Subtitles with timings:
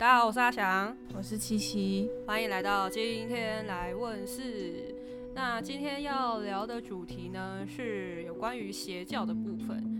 [0.00, 4.94] 大家好，我是阿翔，我是七七，欢迎来到今天来问事。
[5.34, 9.99] 那今天要聊的主题呢，是有关于邪教的部分。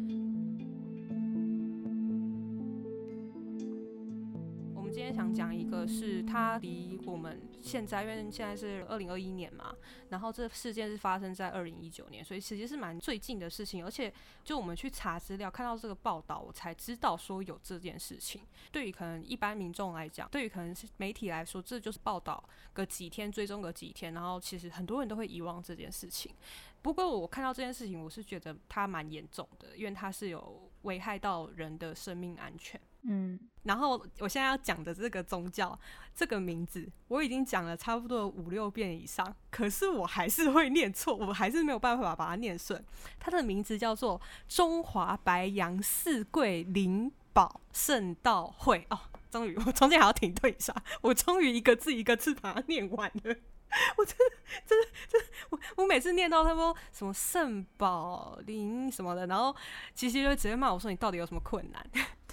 [5.20, 9.76] 想讲一个，是它离我们现在，因为现在是二零二一年嘛，
[10.08, 13.84] 然后这事件是发生在二零一九年，所以其实是蛮最近的事情。
[13.84, 14.10] 而且，
[14.42, 18.40] 就我们去查资料，看到这个报道，我才知道说有这件事情。
[18.72, 26.34] 对于可能一般民众来讲，对于可能是媒体来说，这就是报道个几天，追踪个几天，然后其实很多人都会遗忘这件事情。
[26.80, 32.80] 不过我看到这件事情，我是觉得它蛮严重的，因为它是有危害到人的生命安全。
[33.02, 35.78] 嗯，然后我现在要讲的这个宗教
[36.14, 42.84] 这个名字，我已经讲了差不多五六遍以上，可是我还是会念错，我还是没有办法把它念顺。
[43.18, 53.34] 它的名字叫做中华白羊四桂灵宝圣道会哦，终于我中间还要停顿一下，我终于一个字一个字把它念完了。
[53.96, 59.54] 我真的真的真的，我我每次念到他说什么圣宝林什么的，然后
[59.94, 61.86] 其实就直接骂我说你到底有什么困难？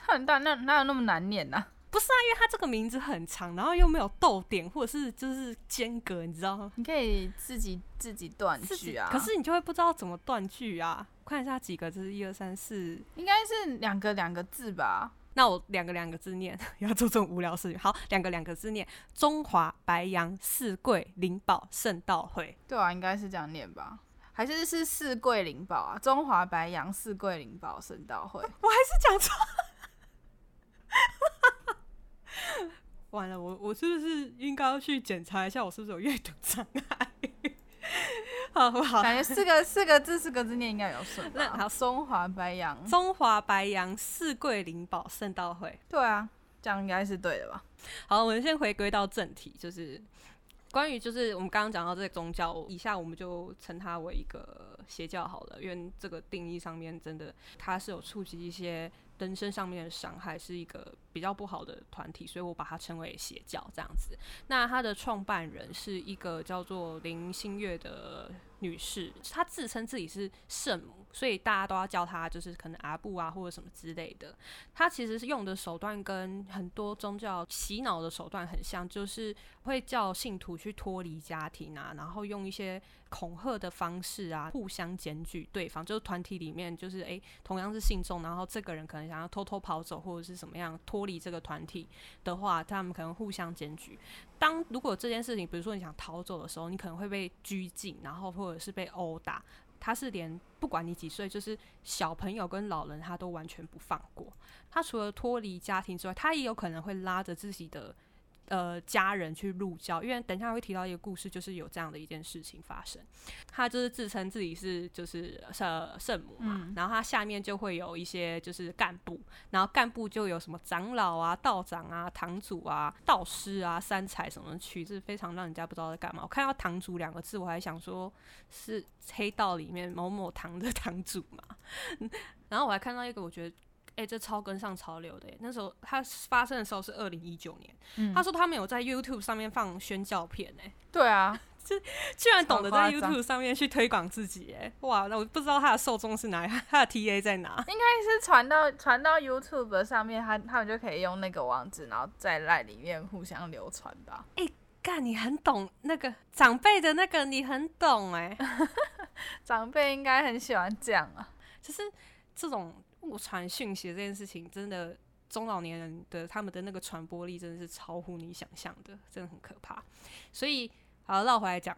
[0.07, 1.65] 很大，那哪有那么难念呢？
[1.89, 6.71] 不是啊，因为他这个名字很长，然后又没有逗点或者是就是间隔，你知道吗？
[6.75, 11.07] 你可以自己自己断句啊，可是你就会不知道怎么断句啊。
[11.25, 15.11] 看一下几个字，一二三四，应该是两个两个字吧。
[15.33, 17.79] 那我两个两个字念， 要做这种无聊事情。
[17.79, 22.57] 好，两个两个字念：中华白羊四桂灵宝圣道会。
[22.67, 23.99] 对啊，应该是这样念吧？
[24.33, 25.99] 还是是四桂灵宝啊？
[25.99, 28.41] 中华白羊四桂灵宝圣道会。
[28.61, 29.33] 我还是讲错。
[33.11, 37.11] 完了，我我是不是应该要去检查一下，我是不是有阅读障碍？
[38.53, 39.01] 好不好？
[39.01, 41.31] 感觉四个四个字四个字念应该有顺。
[41.33, 45.79] 那好，中华白羊，中华白羊四桂灵宝圣道会。
[45.87, 46.27] 对啊，
[46.61, 47.63] 这样应该是对的吧？
[48.07, 50.01] 好，我们先回归到正题，就是
[50.71, 58.91] 关于就是我们刚刚讲到这个宗教，以下我们就称它为一个邪教好了，因为这个定义上面真的它是有触及一些。
[59.17, 64.17] 人身上面的伤害是一个比较不好的团体，所以我把它称为邪教这样子。
[64.47, 74.35] 那它的创办人是一个叫做林心月的女士，她自称自己是圣母，所以大家都要叫她就是可能阿布啊或者什么之类的。
[74.73, 85.83] 她其实是用的手段跟很多宗教洗脑的手段很像，就是会叫信徒去脱离家庭啊，然后用一些恐吓的方式啊，互相检举对方。
[85.83, 89.07] 就是团体里面就是诶，同样是信众，然后这个人可能。
[89.07, 91.87] 想要偷偷跑走或者是什么样脱离这个团体
[92.25, 93.97] 的话，他们可能互相检举。
[94.37, 99.41] 当如果这件事情，比如说你想逃走的时候，你可能会被拘禁，然后或者是被殴打。
[99.79, 104.27] 他是连不管你几岁，就是小朋友跟老人，他都完全不放过。
[104.69, 107.95] 他除了脱离家庭之外，他也有可能会拉着自己的。
[108.49, 113.01] 呃，家人去入教，因为等一下会提到一个故事，就是有这样的一件事情发生。
[113.51, 119.19] 他就是自称自己是就是圣圣母嘛，然后他下面就会有一些就是干部，
[119.49, 126.23] 然后干部就有什么长老啊、道长啊、堂主啊、道师啊、三才什么曲子，非常让人家不知道在干嘛。
[126.23, 128.11] 我看到堂主两个字，我还想说
[128.49, 128.81] 是
[129.13, 131.43] 黑道里面某某堂的 堂主嘛，
[132.47, 133.55] 然后我还看到一个，我觉得。
[133.97, 135.27] 哎，这超跟上潮流的！
[135.39, 141.79] 那时候他发生的时候是二零一九年，他说他们有在 YouTube 上面放宣教片，哎，对啊， 这
[142.15, 147.55] 居然懂得在 YouTube 上面去推广自己，哎，哇，那我不知道他的受众是哪， 他的 TA 在哪？
[147.67, 154.23] 应该是传到传到 YouTube 上面，他他们就可以用那个网址，然后在赖里面互相流传吧。
[154.35, 154.47] 哎，
[154.83, 158.37] 干，你很懂那个长辈的那个，你很懂哎，
[159.43, 161.27] 长辈应该很喜欢这样啊，
[161.63, 161.81] 就是
[162.35, 162.71] 这种。
[163.07, 164.97] 误传讯息这件事情，真的
[165.29, 169.83] 中老年人的他们的那个传播力真的是超乎你想象的，真的很可怕。
[170.31, 170.69] 所以，
[171.03, 171.75] 好绕回来讲，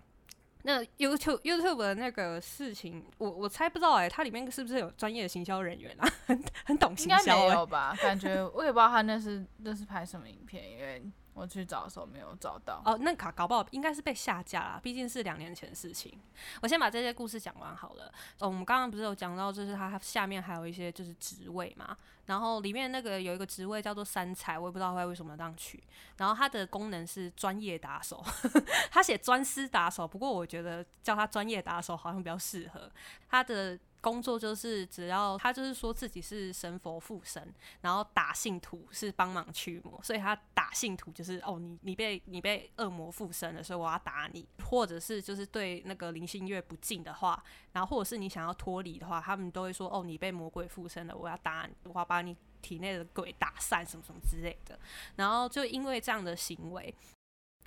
[0.64, 6.08] 那 YouTube YouTube 的那个事情，我我猜不知道哎，它里面是不是有专业的行销人员啊？
[6.26, 7.48] 很很懂行销？
[7.48, 7.96] 没有吧？
[8.02, 11.04] 感觉我也不知道他那是那是拍什么影片，因为。
[11.40, 16.20] 我去找的时候没有找到哦，那卡搞不好应该是被下架了，毕竟是两年前的事情。
[16.62, 18.12] 我先把这些故事讲完好了。
[18.40, 21.96] 哦，我们刚刚不是有讲到，就是它下面还有一些就是职位嘛，
[22.26, 25.82] 然后里面那个有一个职位叫做三才，我也不知道他为什么这样取。
[26.18, 28.22] 然后它的功能是专业打手，
[28.92, 32.92] 他写专司打手，不过我觉得叫他专业打手好像比较适合
[33.30, 33.80] 他的。
[34.02, 47.44] 工作就是只要他就是说自己是神佛附身，然后打信徒是帮忙驱魔，所以他打信徒就是哦你你被你被恶魔附身了，所以我要打你，或者是就是对那个林心月不敬的话，
[47.74, 54.80] 然后或者是你想要脱离的话，他们都会说哦你被魔鬼附身了，我要打你，我要把你体内的鬼打散什么什么之类的。
[55.16, 56.94] 然后就因为这样的行为，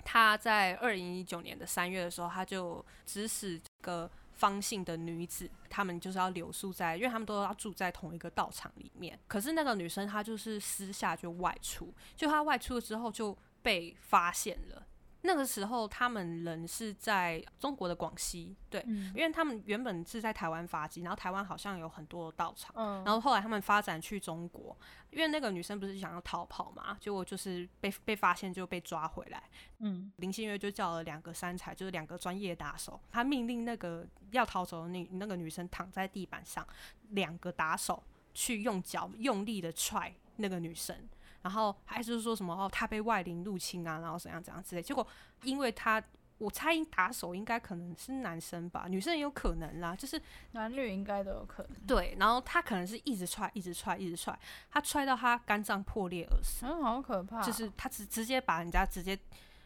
[0.03, 9.17] 他在二零一九年的三月的时候，他就指使这个方姓的女子，她们就是要留宿在，因为她们都要住在同一个道场里面。
[9.27, 14.85] 可是那个女生她就是私下就外出，就她外出了之后就被发现了。
[15.25, 18.83] 那个时候，他们人是在中国的广西，对，
[19.15, 22.75] 因为他们原本是在台湾发迹，然后台湾好像有很多道场，
[23.05, 24.77] 然后后来他们发展去中国，
[25.11, 29.41] 因为那个女生不是想要逃跑嘛，结果就是被被发现就被抓回来。
[29.79, 36.67] 嗯，林心月就叫了两个三才，就是两个专业打手，他命令那个要逃走的那那个女生躺在地板上，
[37.11, 38.03] 两个打手
[38.33, 41.07] 去用脚用力的踹那个女生。
[41.43, 44.81] 然后还是说什么哦，他被外灵入侵啊，然后怎样怎样之类。
[44.81, 45.05] 结果
[45.43, 46.03] 因为他，
[46.39, 50.19] 我猜打手应该可能是男生吧，女生也有可能啦，就是
[50.53, 51.71] 男女应该都有可能。
[51.85, 54.37] 对，然后他可能是一直踹，一直踹，一直踹，
[54.71, 56.65] 他踹到他肝脏破裂而死。
[56.65, 57.41] 嗯，好可怕。
[57.43, 59.17] 就是他直直接把人家直接。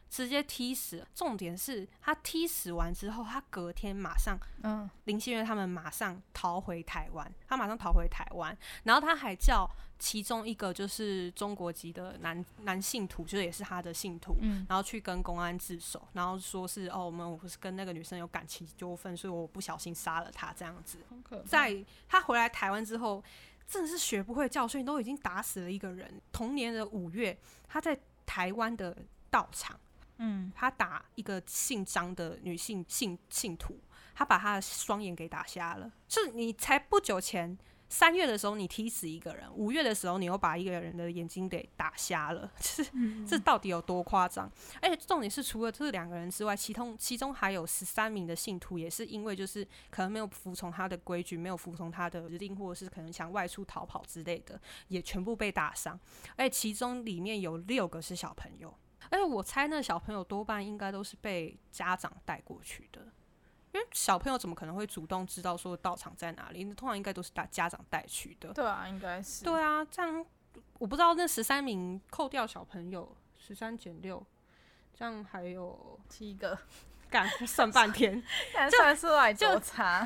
[0.10, 9.70] 直接踢死，重点是他踢死完之后，他隔天马上，嗯，林心月他们马上逃回台湾，他马上逃回台湾，然后他还叫
[10.00, 21.00] 其中一个就是中国籍的男男信徒，就也是他的信徒，嗯，然后去跟公安自首，然后说是哦，我们我不是跟那个女生有感情纠纷，所以我不小心杀了她这样子。
[21.46, 23.24] 在他回来台湾之后，
[23.68, 26.22] 真的是学不会教训，都已经打死了一个人。
[26.32, 27.38] 同年的五月，
[27.68, 28.96] 他在台湾的
[29.30, 29.78] 道场。
[30.18, 33.80] 嗯，他打一个姓张的女性信信徒，
[34.16, 35.92] 他把他的双眼给打瞎了。
[36.08, 37.58] 是你才不久前
[37.90, 42.86] 三月的时候你踢死一个人，五月的时候你又把一个人的眼睛给打瞎了， 是
[43.26, 44.52] 这到底有多夸张？
[44.82, 54.60] 而且重点是，除了这两个人之外，其中其中还有十三名的信徒，也是因为就是可能没有服从他的规矩，没有服从他的指令，或者是可能想外出逃跑之类的，
[54.90, 55.98] 也全部被打伤。
[56.36, 58.78] 而且其中里面有六个是小朋友。
[59.10, 63.02] 而且我猜那小朋友多半应该都是被家长带过去的，
[63.74, 66.64] 因为小朋友怎么可能会主动知道说道场在哪里？
[66.74, 68.54] 通常应该都是大家长带去的。
[68.54, 69.44] 对啊，应该是。
[69.44, 70.26] 对啊，这样
[70.80, 74.26] 我不知道那十三名扣掉小朋友，十三减六，
[74.94, 76.58] 这样还有七个。
[77.10, 78.22] 干算半天，
[78.70, 80.06] 算出来就差，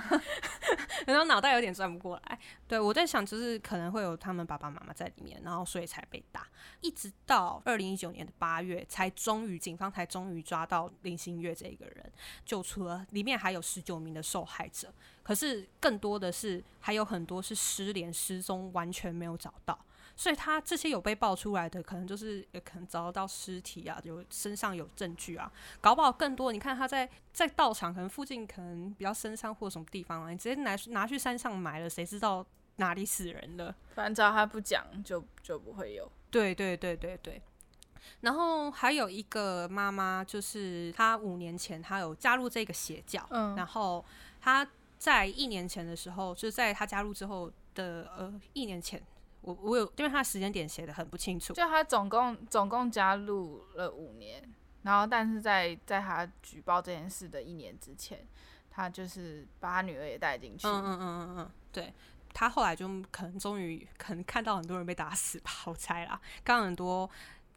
[1.12, 2.40] 然后脑袋有点转不过来。
[2.68, 6.48] 对我在想，就是可能会有他们爸爸妈妈在里面，然后所以才被打。
[6.82, 12.12] 一直到二零一九年的八月，才终于警方才终于抓到林心月这一个人，
[12.46, 14.94] 救出了里面还有十九名的受害者。
[15.24, 19.78] 可是更多的是还有很多是失联失踪，完全没有找到。
[20.22, 25.52] 所以他这些有被爆出来的，可能就是也可能找得到尸体啊，有身上有证据啊，
[25.82, 26.52] 搞不好更多。
[26.52, 32.46] 你看他在在道场可能附近可能比较深山或什么地方啊，你直接拿拿去山上埋了，谁知道
[32.76, 33.76] 哪里死人了？
[33.96, 36.08] 反正只要他不讲，就就不会有。
[36.30, 37.42] 对对对对对。
[38.20, 44.06] 然后还有一个妈妈，就是她五年前她有加入这个邪教，嗯，然后
[44.40, 44.70] 她
[45.00, 49.02] 在一年前的时候，就是在她加入之后的呃一年前。
[49.42, 51.54] 我我有，因为他时间点写的很不清楚。
[51.54, 54.42] 就他总共总共加入了五年，
[54.84, 58.26] 然后但是在在他举报这件事的一年之前，
[58.70, 60.68] 他就是把他女儿也带进去。
[60.68, 61.94] 嗯嗯嗯嗯嗯，对
[62.34, 67.10] 他后来就可能终于可能看到很多人被打死吧，我猜啦，刚很多。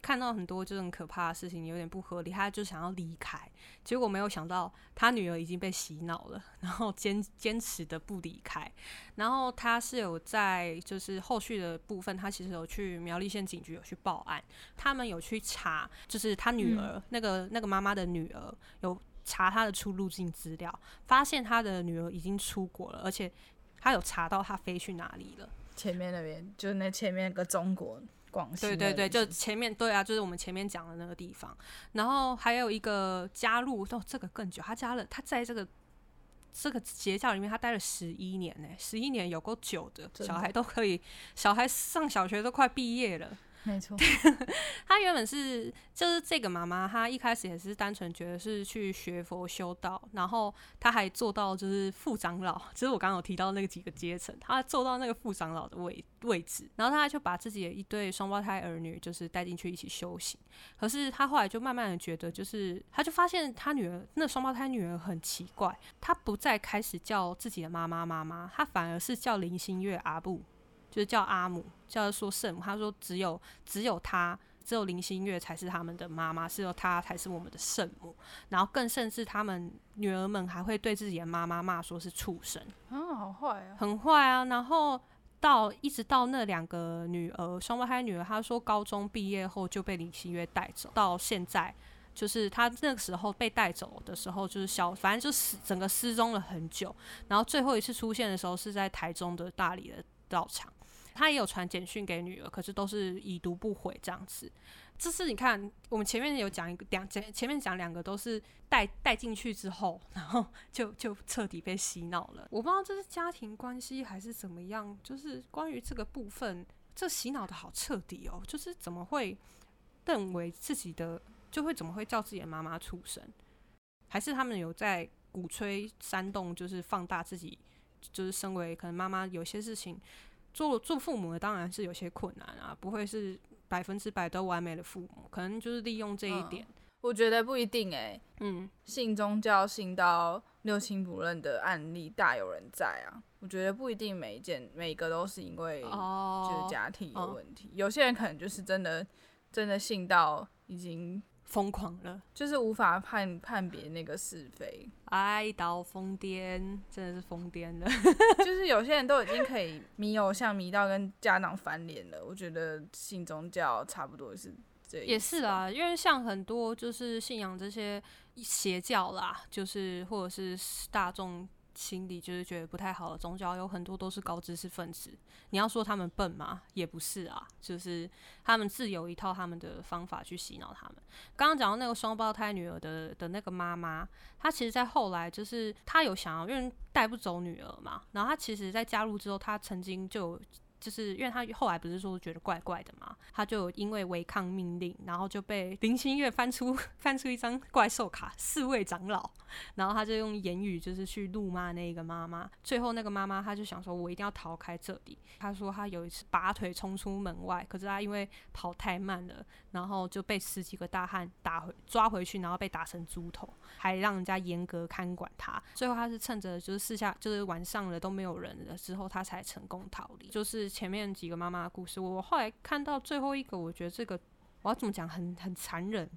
[0.04, 3.40] 看到很多就很可怕的事情，有点不合理，他就想要离开，
[3.82, 8.70] 结果没有想到他女儿已经被洗脑了， 然后坚坚持的不离开，
[9.14, 14.44] 然后他是有在就是后续的部分，他其实有去苗栗县警局有去报案，
[14.76, 23.32] 他们有去查，就是他女儿那个那个妈妈的女儿有查他的出入境资料，发现他的女儿已经出国了，而且
[23.80, 28.02] 他有查到他飞去哪里了，前面那边就是那前面那个中国。
[28.60, 31.56] 对对对，就前面对啊，就是我们前面讲的那个地方。
[31.92, 35.66] 然后还有一个加入，哦，这个更久，他加了，他在这个
[36.52, 41.00] 这个邪教里面，他待了十一年呢，十一年有够久的，小孩都可以，
[41.34, 43.36] 小孩上小学都快毕业了。
[43.66, 43.96] 没错，
[44.86, 60.38] 他原本是就是这个妈妈，她一开始也是单纯觉得是去学佛修道，然后她还做到就是副长老，就是我刚刚有提到那个几个阶层，她做到那个副长老的位位置，然后她就把自己的一对双胞胎儿女就是带进去一起修行。
[60.76, 70.42] 可是她后来就慢慢的觉得，就是她就发现她女儿那双胞胎女儿很奇怪，她不再开始叫自己的妈妈妈妈，她反而是叫林心月阿布。
[70.94, 72.60] 就是叫阿母，叫说圣母。
[72.60, 78.14] 他说只有只有他，只有林心月才是他们的妈妈，只有他才是我们的圣母。
[78.50, 82.62] 然后更甚至，他们女儿们还会对自己的妈妈骂说是畜生。
[82.90, 84.44] 啊，好坏啊，很坏啊。
[84.44, 85.00] 然后
[85.40, 91.74] 到一直到那两个女儿双胞胎女儿，她说高中毕业后就被林心月带走，到现在
[92.14, 96.94] 就是她那个时候被带走的时候，就是小反正就失整个失踪了很久，
[97.26, 99.96] 然后最后一次出现的时候是在台中的大理的
[100.28, 100.72] 道场，
[101.14, 104.50] 他也有传简讯给女儿，可是都是已读不回这样子。
[104.98, 112.46] 这是你看，我们前面有讲一个两前前面讲两个都是带带进去之后，然后 就就彻底被洗脑了。
[112.50, 118.42] 我不知道这是家庭关系还是怎么样，就是关于这个部分，这洗脑的好彻底哦。
[118.46, 119.36] 就是怎么会
[120.06, 123.20] 认为自己的就会怎么会叫自己的妈妈出生，
[124.08, 127.58] 还是他们有在鼓吹煽动，就是放大自己，
[128.12, 130.00] 就是身为可能妈妈有些事情
[130.54, 133.38] 做做父母的当然是有些困难啊，不会是。
[133.66, 136.64] 百分之百都完美的父母，可能就是利用这一点。
[137.00, 143.20] 我觉得不一定哎，嗯，信宗教信到六亲不认的案例大有人在啊。
[143.40, 149.04] 我觉得不一定每一件每个都是因为就是家庭有问题，有些人可能就是真的
[149.50, 151.20] 真的信到已经。
[151.44, 157.86] 疯狂了，就是无法判判别那个是非，爱到疯癫，真的是疯癫了。
[158.38, 164.54] 就是有些人都已经可以迷偶像迷到跟家长翻脸了，我觉得信宗教差不多是
[164.88, 165.04] 这。
[165.04, 168.02] 也是啊，因为像很多就是信仰这些
[168.36, 171.48] 邪教啦，就是或者是大众。
[171.74, 175.10] 心里就是觉得不太好的宗教，有很多都是高知识分子。
[175.50, 176.62] 你要说他们笨吗？
[176.74, 178.08] 也不是啊，就是
[178.44, 180.96] 他们自有一套他们的方法去洗脑他们。
[181.36, 190.40] 刚刚讲到那个双胞胎女儿的的那个妈妈，她其实，在后来就是她有想要，因为带不走女儿嘛，然后她其实，在加入之后，她曾经就。
[190.80, 199.30] 就是因为她后来不是说觉得怪怪的嘛，她就因为违抗命令，然后就被林心月翻出翻出一张怪兽卡，四位长老，
[199.76, 202.50] 然后他就用言语就是去怒骂那个妈妈。
[202.62, 205.16] 最后那个妈妈她就想说，我一定要逃开这里。
[205.38, 215.62] 她说她有一次拔腿冲出门外，可是她因为跑太慢了，然后就被十几个大汉打回抓回去，然后被打成猪头，还让人家严格看管她。
[215.74, 220.28] 最后她是趁着就是四下就是晚上了都没有人了之后，她才成功逃离。
[220.28, 220.74] 就是。
[220.74, 224.18] 前面几个妈妈的故事，我后来看到最后一个，我觉得这个
[224.62, 226.10] 我要怎么讲，很很残忍。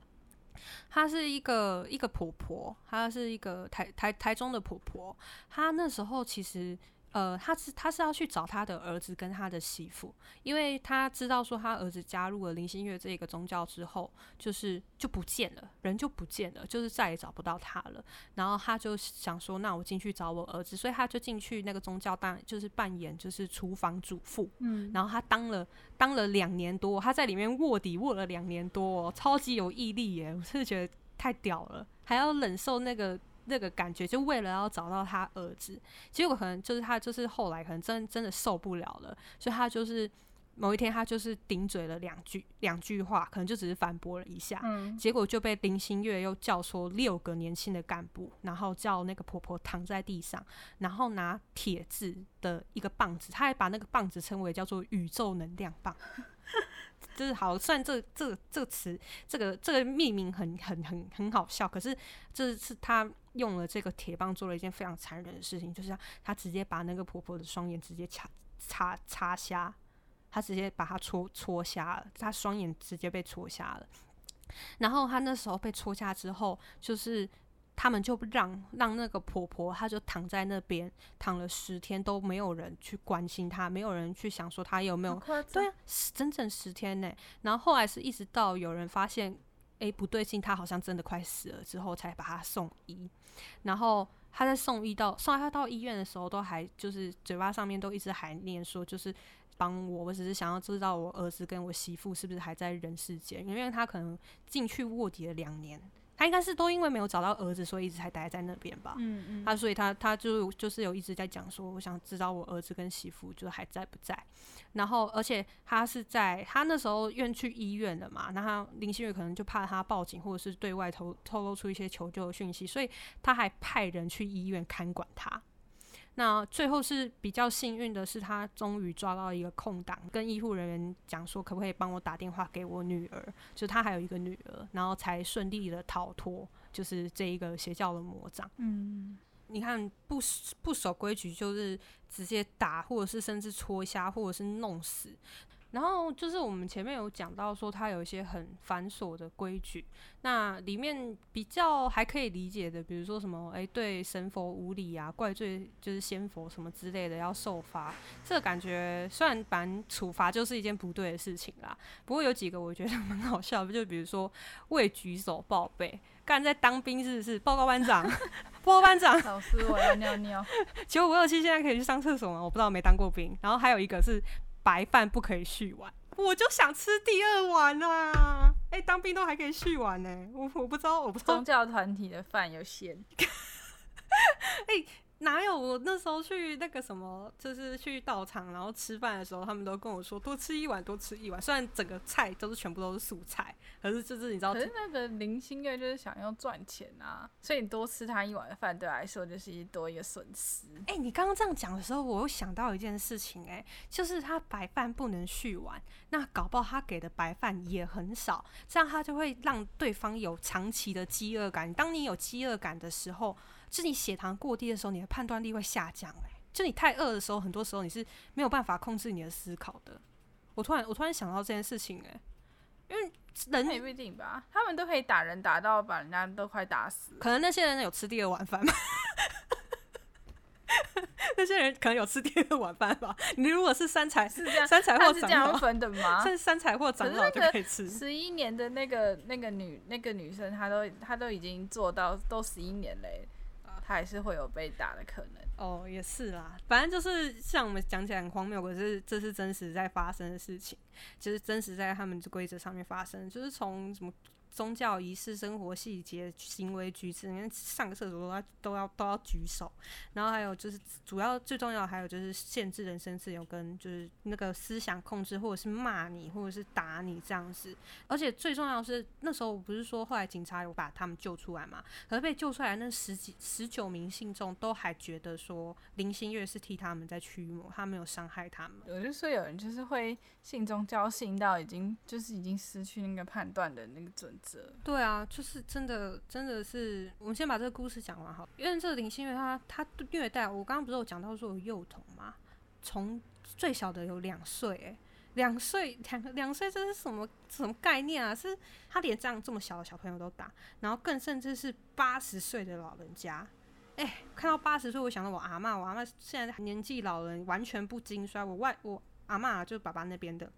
[0.89, 5.15] 她是一个一个婆婆，她是一个台台台中的婆婆，
[5.49, 6.77] 她那时候其实。
[7.17, 18.05] 呃，他是他是要去找他的儿子跟他的媳妇，因为他知道说他儿子加入了林心月这个宗教之后，就是就不见了，人就不见了，就是再也找不到他了。
[18.35, 24.47] 然后他就想说，那我进去找我儿子，所以他就进去那个宗教当，就是扮演就是厨房主妇。
[24.59, 25.65] 嗯，然后他当了
[25.97, 30.35] 当了两年多，他在里面卧底卧了两年多，超级有毅力耶！
[30.35, 33.19] 我是觉得太屌了，还要忍受那个。
[33.47, 40.09] 那个感觉，就为了要找到他儿子，结果可能就是他，就是后来可能真真的受不了了，所以他就是
[40.55, 44.61] 某一天他就是顶嘴了两句两句话，可能就只是反驳了一下，
[44.97, 50.43] 结果就被林心月又叫说六个年轻的干部，然后叫那个婆婆躺在地上，
[50.79, 55.95] 然后拿铁质的一个棒子，他还把那个棒子称为叫做宇宙能量棒。
[57.17, 58.97] 就是好，虽然这这这个词，
[59.27, 61.97] 这个这个命名很很很很好笑，可是
[62.31, 69.73] 这是他用了这个铁棒做了一件非常残忍的事情，就是他直接把那个婆婆的双眼直接插插插瞎，
[70.29, 73.87] 他直接把她戳戳瞎了，她双眼直接被戳瞎了。
[74.77, 77.27] 然后他那时候被戳瞎之后，就是。
[77.77, 85.21] 他们就让让那个婆婆，她就躺在那边躺了十天，都没有人去关心她，没有人去想说她有没有
[85.53, 85.73] 对啊，
[86.11, 87.13] 整整十天呢。
[87.43, 89.37] 然后后来是一直到有人发现，
[89.77, 93.07] 哎不对劲，她好像真的快死了之后，才把她送医。
[93.61, 99.13] 然后她在送医到送她到医院的时候，都还就是嘴巴上面都一直还念说，就是
[99.55, 104.17] 帮我，我只是想要知道我儿子跟我媳妇是不是还在人世间，因为他可能
[104.47, 105.79] 进去卧底了两年。
[106.17, 108.95] 他应该是都因为没有找到儿子，所以一直才待在那边吧。
[108.97, 109.45] 嗯嗯。
[109.45, 114.17] 他所以他他就就是有一直在讲说，我想知道我儿子跟媳妇就还在不在。
[114.73, 122.89] 然后而且他是在他那时候愿去医院的嘛，那他林心月可能就怕他报警或者是对外透透露出一些求救的讯息，所以
[123.21, 125.41] 他还派人去医院看管他。
[126.19, 133.33] 那最后是比较幸运的是，他终于抓到一个空档，跟医护人员讲说，可不可以帮我打电话给我女儿？
[133.53, 138.49] 就他还有一个女儿，然后才顺利的逃脱，就是这一个邪教的魔掌。
[138.57, 139.15] 嗯，
[139.49, 140.19] 你看不
[140.63, 145.15] 不守规矩，就是直接打，或者是甚至戳瞎，或者是弄死。
[145.71, 149.83] 然后就是我们前面有讲到说，它有一些很繁琐的规矩。
[150.21, 157.93] 那里面比较还可以理解的，比如说什么，哎，对神佛无礼啊，怪罪就是仙佛什么之类的要受罚。
[158.23, 164.31] 这个感觉虽然反处罚就是一件不对的事情啦，不过有几个我觉得蛮好笑，就比如说
[164.69, 167.37] 未举手报备，干在当兵是不是？
[167.39, 168.09] 报告班长，
[168.63, 170.43] 报告班长，老师我要尿尿。
[170.87, 172.41] 九五二七现在可以去上厕所吗？
[172.41, 173.37] 我不知道，没当过兵。
[173.41, 174.21] 然后还有一个是。
[174.67, 178.53] 白饭不可以续碗，我就想吃第二碗啊！
[178.69, 181.35] 哎，当兵都还可以续碗呢，我我不知道，我不知道。
[181.35, 183.01] 宗教团体的饭有限。
[184.67, 184.83] 哎。
[185.19, 191.41] 哪有我那时候去那个什么，就是去道场，然后吃饭的时候，他们都跟我说多吃一碗，多吃一碗。
[191.41, 200.67] 虽然整个菜都是全部都是素菜，可是就是你知道，可是那个林心月就是想要赚钱啊，所以你多吃他一碗饭，对来说就是多一个损失。
[200.85, 205.81] 哎，你刚刚这样讲的时候，我又想到一件事情，哎，就是他白饭不能续碗，
[206.11, 211.73] 那搞不好他给的白饭也很少，这样他就会让对方有长期的饥饿感。
[211.73, 213.35] 当你有饥饿感的时候。
[213.69, 216.09] 是你血糖过低的时候，你的判断力会下降。
[216.23, 219.99] 哎，就你太饿的时候，很多时候你是没有办法控制你的思考的。
[220.55, 222.19] 我突然，我突然想到这件事情，哎，
[222.89, 223.11] 因为
[223.51, 227.15] 人也不一定吧，他们都可以打人，打到把人家都快打死。
[227.19, 228.73] 可能那些人有吃第二碗饭吗？
[231.37, 233.15] 那些人可能有吃第二碗饭吧。
[233.35, 236.23] 你如果是三才，是这样，三才或长老分的吗？
[236.25, 237.87] 是三才或长老就可以吃。
[237.87, 243.27] 十一年的那个那个女那个女生，她都她都已经做到都十一年嘞。
[243.87, 250.77] 他还是会有被打的可能哦，也是啦，反正就是像我们讲起来很荒谬，可是这是真实在发生的事情，
[251.17, 254.13] 就是真实在他们的规则上面发生，就是从什么。
[254.51, 259.71] 宗教仪式、生活细节、行为举止，连上个厕所都要都要都要举手。
[260.13, 267.75] 然后还有就是主要最重要，还有就是限制人身自由跟就是那个思想控制，或者是骂你，或者是打你这样子。
[268.07, 271.83] 而且最重要是，那时候我不是说后来警察有把他们救出来嘛？
[272.09, 278.77] 可是被救出来那十几十九名信众都还觉得说林心月是替他们在驱魔，他没有伤害他们。
[278.87, 284.35] 有就说有人就是会信宗教信到已经就是已经失去那个判断的那个准。
[284.83, 287.11] 对啊，就是真的，真的是。
[287.19, 292.35] 我们先把这个故事讲完好，因为这个林心月她她虐待我，刚刚不是有讲到说有幼童吗？
[292.81, 294.97] 从最小的有两岁，哎，
[295.33, 298.33] 两岁两两岁这是什么什么概念啊？
[298.33, 298.57] 是
[298.89, 303.45] 他连这样这么小的小朋友都打，然后更甚至是八十岁的老人家，
[303.97, 308.43] 哎，看到八十岁，我想到我阿妈，我阿妈现在年纪老人，完全不经衰。
[308.43, 310.51] 我外我阿妈就是爸爸那边的，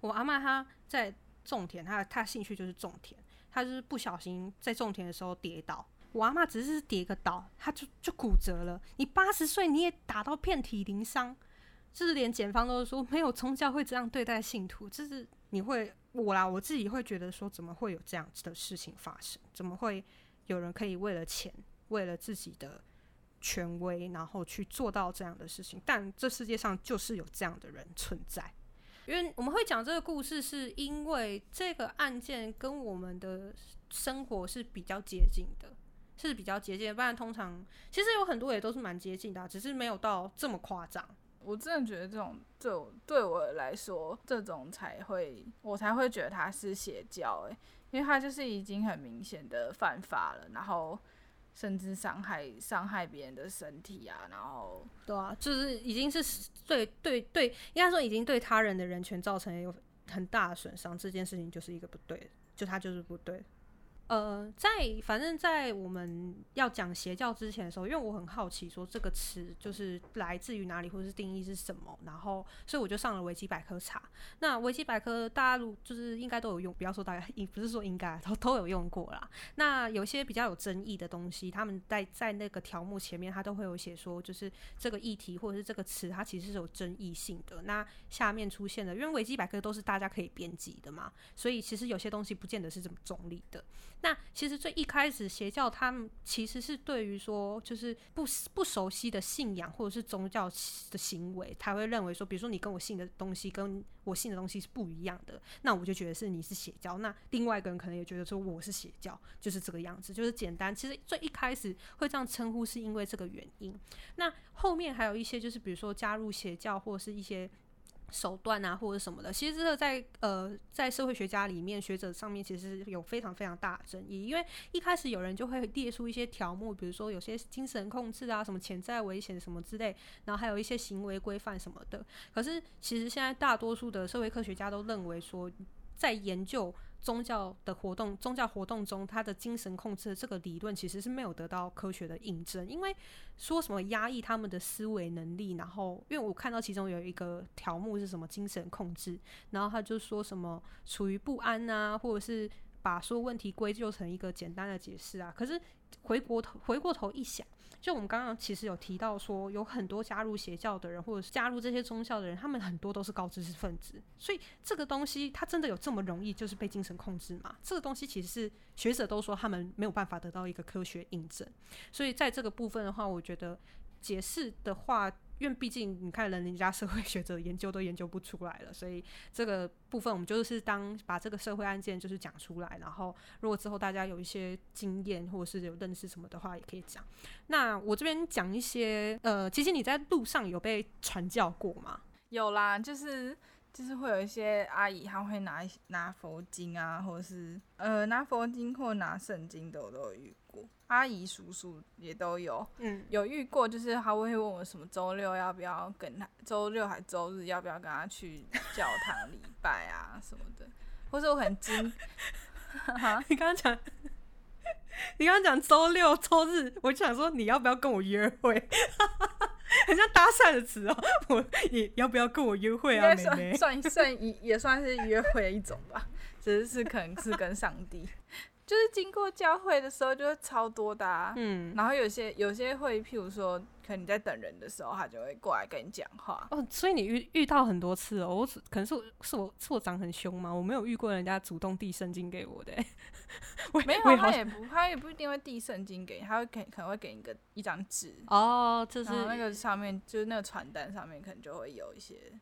[0.00, 1.14] 我阿妈她在。
[1.44, 3.18] 种田，他他兴趣就是种田，
[3.50, 8.80] 他就是不小心在种田的时候跌倒，我阿妈只是跌个倒，他就就骨折了。
[8.96, 11.36] 你八十岁你也打到遍体鳞伤，
[11.92, 19.40] 就是连检方都说没有宗教会这样对待信徒，就是你会我啦，我自己会觉得说怎么会有这样子的事情发生？
[19.52, 20.04] 怎么会
[20.46, 21.52] 有人可以为了钱，
[21.88, 22.82] 为了自己的
[23.40, 25.80] 权威，然后去做到这样的事情？
[25.84, 28.52] 但这世界上就是有这样的人存在。
[29.06, 33.52] 因为我们会讲这个故事，是因为这个案件跟我们的
[33.90, 35.74] 生活是比较接近的，
[36.16, 36.94] 是比较接近。
[36.94, 41.04] 不然通常其实有很多也都是蛮接近的，只是没有到这么夸张。
[41.40, 47.56] 我真的觉得这种，这对我来说，这种才会我才会觉得他是邪教诶，
[47.90, 50.98] 因为他就是已经很明显的犯法了，然后。
[51.54, 59.74] 甚至伤害伤害别人的身体啊，然后对啊，就是已经是对对对，应该说已经对他人的人权造成有
[60.10, 63.42] 很大的损伤，这件事情就是一个不对，就他就是不对。
[64.08, 64.68] 呃，在
[65.02, 74.02] 反正，在我们要讲邪教之前的时候，因为我很好奇，说这个词就是来自于哪里，或者是定义是什么，然后，所以我就上了维基百科查。
[74.40, 79.30] 那维基百科大家如就是应该都有用，不要说大家，也不是说应该都都有用过啦。
[79.54, 87.62] 那有些比较有争议的东西，他们在在那个条目前面，他都会有写说，就是这个议题或者是这个词，它其实是有争议性的。
[87.62, 93.64] 那下面出现的，因为维基百科都是大家可以编辑的嘛，所以其实有些东西不见得是这么中立的。
[94.02, 100.50] 那其实最一开始邪教，他们其实是对于说，就是不不熟悉的信仰或者是宗教
[100.90, 106.98] 的行为，他会认为说，比如说你跟我信的东西跟我信的东西是不一样的，那我就觉得是你是邪教。
[106.98, 110.74] 那另外一个人可能也觉得说我是邪教，就是这个样子，就是简单。
[110.74, 113.78] 其实最一开始会这样称呼，是因为这个原因。
[114.16, 117.48] 那后面还有一些就是，比如说加入邪教或者是一些。
[118.12, 124.26] 手段啊，或者什么的，其实这个在呃，在社会学家里面，学者上面其实有非常非常大的争议。
[124.26, 129.96] 因为一开始有人就会列出一些条目，比如说有些精神控制啊，什么潜在危险什么之类，
[130.26, 132.04] 然后还有一些行为规范什么的。
[132.32, 135.50] 可是其实现在大多数的社会科学家都认为说，
[135.96, 136.72] 在研究。
[137.02, 142.94] 宗教的活动，宗教活动中，他的精神控制的这个理论其实是没有得到科学的印证，因为
[143.36, 149.18] 说什么压抑他们的思维能力，然后因为我看到其中有一个条目是什么精神控制，
[149.50, 152.48] 然后他就说什么处于不安啊，或者是
[152.80, 155.60] 把所有问题归咎成一个简单的解释啊，可是
[156.02, 157.44] 回过头回过头一想。
[157.80, 164.00] 就我们刚刚其实有提到说，有很多加入邪教的人，或者是加入这些宗教的人，他们很多都是高知识分子。
[164.18, 167.56] 所以这个东西，它真的有这么容易就是被精神控制吗？
[167.62, 171.46] 这个东西其实是学者都说他们没有办法得到一个科学印证。
[171.90, 173.58] 所以在这个部分的话，我觉得
[174.00, 175.12] 解释的话。
[175.42, 187.04] 因为毕竟你看，人人家社会学者研究都研究不出来了，所以这个部分我们就是当把这个社会案件就是讲出来，然后如果之后大家有一些经验或者是有认识什么的话，也可以讲。
[187.48, 192.02] 那我这边讲一些，呃，其实你在路上有被传教过吗？
[192.28, 193.36] 有啦，就是
[193.72, 200.68] 就是会有一些阿姨，她会拿拿佛经啊，或者是呃拿佛经或拿圣经的，我都有遇过。
[200.88, 208.44] 阿姨、叔叔也都有，嗯，有遇过，就是他会问我什么周六要不要跟他，周六还周日要不要跟他去
[208.76, 210.68] 教堂礼拜啊什么的，
[211.10, 211.90] 或者我很惊，
[213.28, 213.78] 你刚刚讲，
[215.16, 218.68] 你刚刚讲周六周日，我就想说你要不要跟我约会，
[219.86, 220.96] 很像搭讪的词哦，
[221.28, 223.14] 我你要不要跟我约会啊？
[223.14, 226.06] 妹妹，算算也也算是约会的一种吧，
[226.40, 228.08] 只是是可能是跟上帝。
[228.72, 236.48] 就是经过教会的时候，就会超多的，嗯，然后有些有些会，譬如说，可能你在等人的时候，他就会过来跟你讲话。
[236.50, 240.50] 哦，所以你遇遇到很多次哦，我可能是是我是我长很凶吗？
[240.50, 242.72] 我没有遇过人家主动递圣经给我的。
[243.84, 252.32] 没有，他也不他也不一定会递圣经给你，他会给可能会给你个一张纸哦，就是那个上面就是那个传单上面可能就会有一些，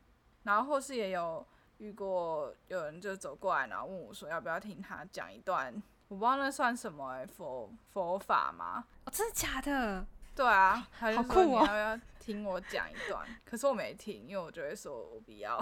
[0.43, 1.45] 然后或是也有
[1.79, 5.73] 遇过有人就走过来，然后问我说要不要听他讲一段。
[6.11, 8.83] 我不知道那算什么哎，佛佛法吗？
[9.05, 10.05] 哦，真的假的？
[10.35, 11.63] 对啊，好酷哦！
[11.65, 13.25] 要不要听我讲一段？
[13.49, 15.57] 可是我没听，因为我就会说我不要。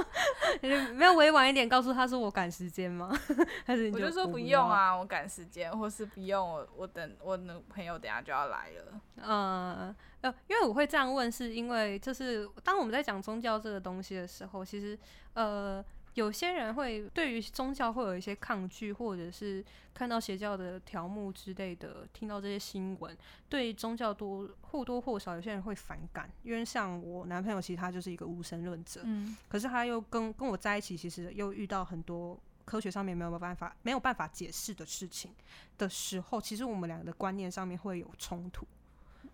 [0.92, 3.18] 没有委婉一点告诉他说我赶时间吗？
[3.64, 9.00] 还是我就说不用啊，我赶时间，或是不用我我等我的朋友等下就要来了。
[9.22, 14.98] 嗯呃，因为我会这样问，是因为就是当我们在讲宗教这个东西的时候，其实
[15.32, 15.82] 呃。
[16.14, 23.16] 有些人会对于宗教会有一些抗拒，或者是看到邪教的条目之类的，听到这些新闻，
[23.48, 26.30] 对宗教多或多或少有些人会反感。
[26.42, 35.34] 因为像我男朋友，其实他就是一个无神论者，嗯，可是他又跟跟我在一起，其实又遇到很多科学上面没有办法没有办法解释的事情
[35.78, 38.66] 的时候，其实我们两个的观念上面会有冲突。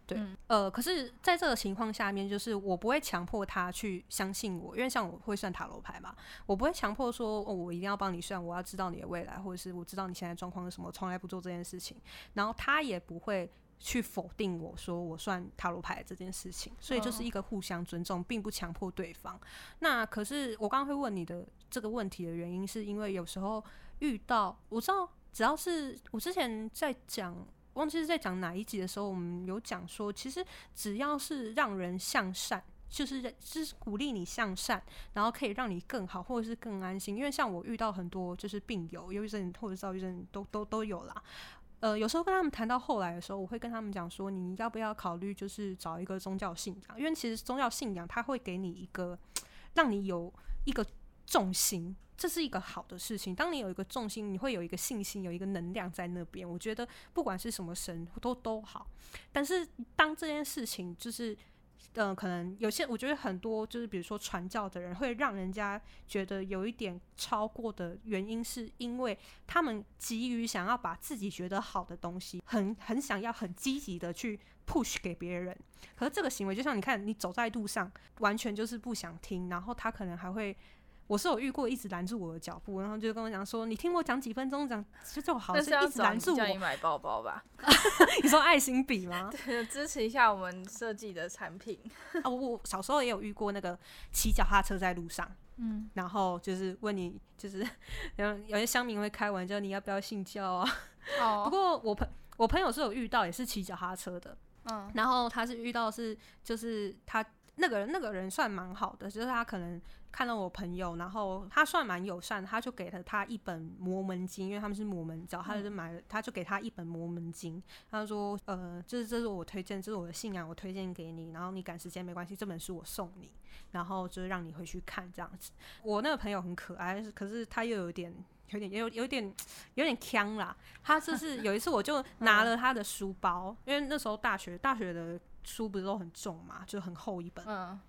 [0.09, 6.17] 对，呃，可是在这个情况下面，就是我不会强迫他去相信我，因为像我会算塔罗牌嘛，
[6.47, 11.99] 我不会强迫说，哦，我一定要帮你算，我要知道你的未来，或者是我知道你现在状况是什么，从来不做这件事情。
[12.33, 19.39] 然后他也不会去否定我说我算塔罗牌这件事情，所以就是一个互相尊重，并不强迫对方。
[19.81, 23.63] 那可是我刚刚会问你的这个问题的原因，是因为有时候
[23.99, 27.47] 遇到，我知道只要是我之前在讲。
[27.79, 37.17] 忘记是在讲哪一集的时候，我们有讲说，其实只要是让人向善，就是就是鼓励你向善，然后可以让你更好，或者是更安心。
[37.17, 41.23] 因为像我遇到很多就是病友，忧郁症或者躁郁症都都都有啦。
[41.79, 46.99] 呃，有时候跟他们谈到后来的时候，我会跟他们讲说，你要不要考虑就是找一个宗教信仰？
[46.99, 49.17] 因为其实宗教信仰它会给你一个
[49.75, 50.33] 让你有
[50.65, 50.85] 一个
[51.25, 51.95] 重心。
[52.19, 53.33] 这是一个好的事情。
[53.33, 56.47] 当你有一个重心，你会有一个信心，有一个能量在那边。
[56.47, 58.89] 我觉得不管是什么神都都好。
[59.31, 61.39] 但是当这件事情就是，
[61.95, 75.57] 呃，可能有些我觉得很多就是，比如说传教的人会让人家觉得有一点超过的原因，是因为他们急于想要把自己觉得好的东西，很很想要很积极的去 push 给别人。
[75.95, 80.57] 可是这个行为就像你看，你走在路上，完全就是不想听，然后他可能还会。
[81.09, 87.43] 我是有遇过一直拦住我的脚步，然后就跟我讲说：“你听我讲几分钟，讲就就好，是一直拦住我。”叫你买包包吧？
[88.23, 89.31] 你说爱心笔吗？
[89.45, 91.81] 对，支持一下我们设计的产品。
[92.23, 93.77] 啊， 我小时候也有遇过那个
[94.13, 97.67] 骑脚踏车在路上，嗯，然后就是问你，就是
[98.17, 100.71] 然后有些乡民会开玩笑，你要不要信教啊？
[101.21, 101.43] 哦。
[101.45, 104.37] 不过我朋我朋友是有遇到，也是骑脚踏车的，
[104.71, 107.25] 嗯，然后他是遇到是就是他。
[107.59, 109.81] 那个人那个人算蛮好的，就是他可能
[110.13, 123.31] 看到我朋友，然后他算蛮友善，他就给了他一本魔门经，因为他们是魔门教，他就买了，他就给他一本魔门经，他说，呃，这是这是我推荐，这是我的信仰，我推荐给你，然后你赶时间没关系，这本书我送你，
[123.73, 125.51] 然后就是让你回去看这样子。
[125.83, 128.15] 我那个朋友很可爱，可是他又有点
[128.51, 129.35] 有点有有点
[129.75, 135.19] 有点呛啦，他就是 有一次我就拿了他的书包，因为那时候大学大学的。
[135.49, 137.45] 书不是都很重嘛，就很厚一本。
[137.49, 137.81] 嗯，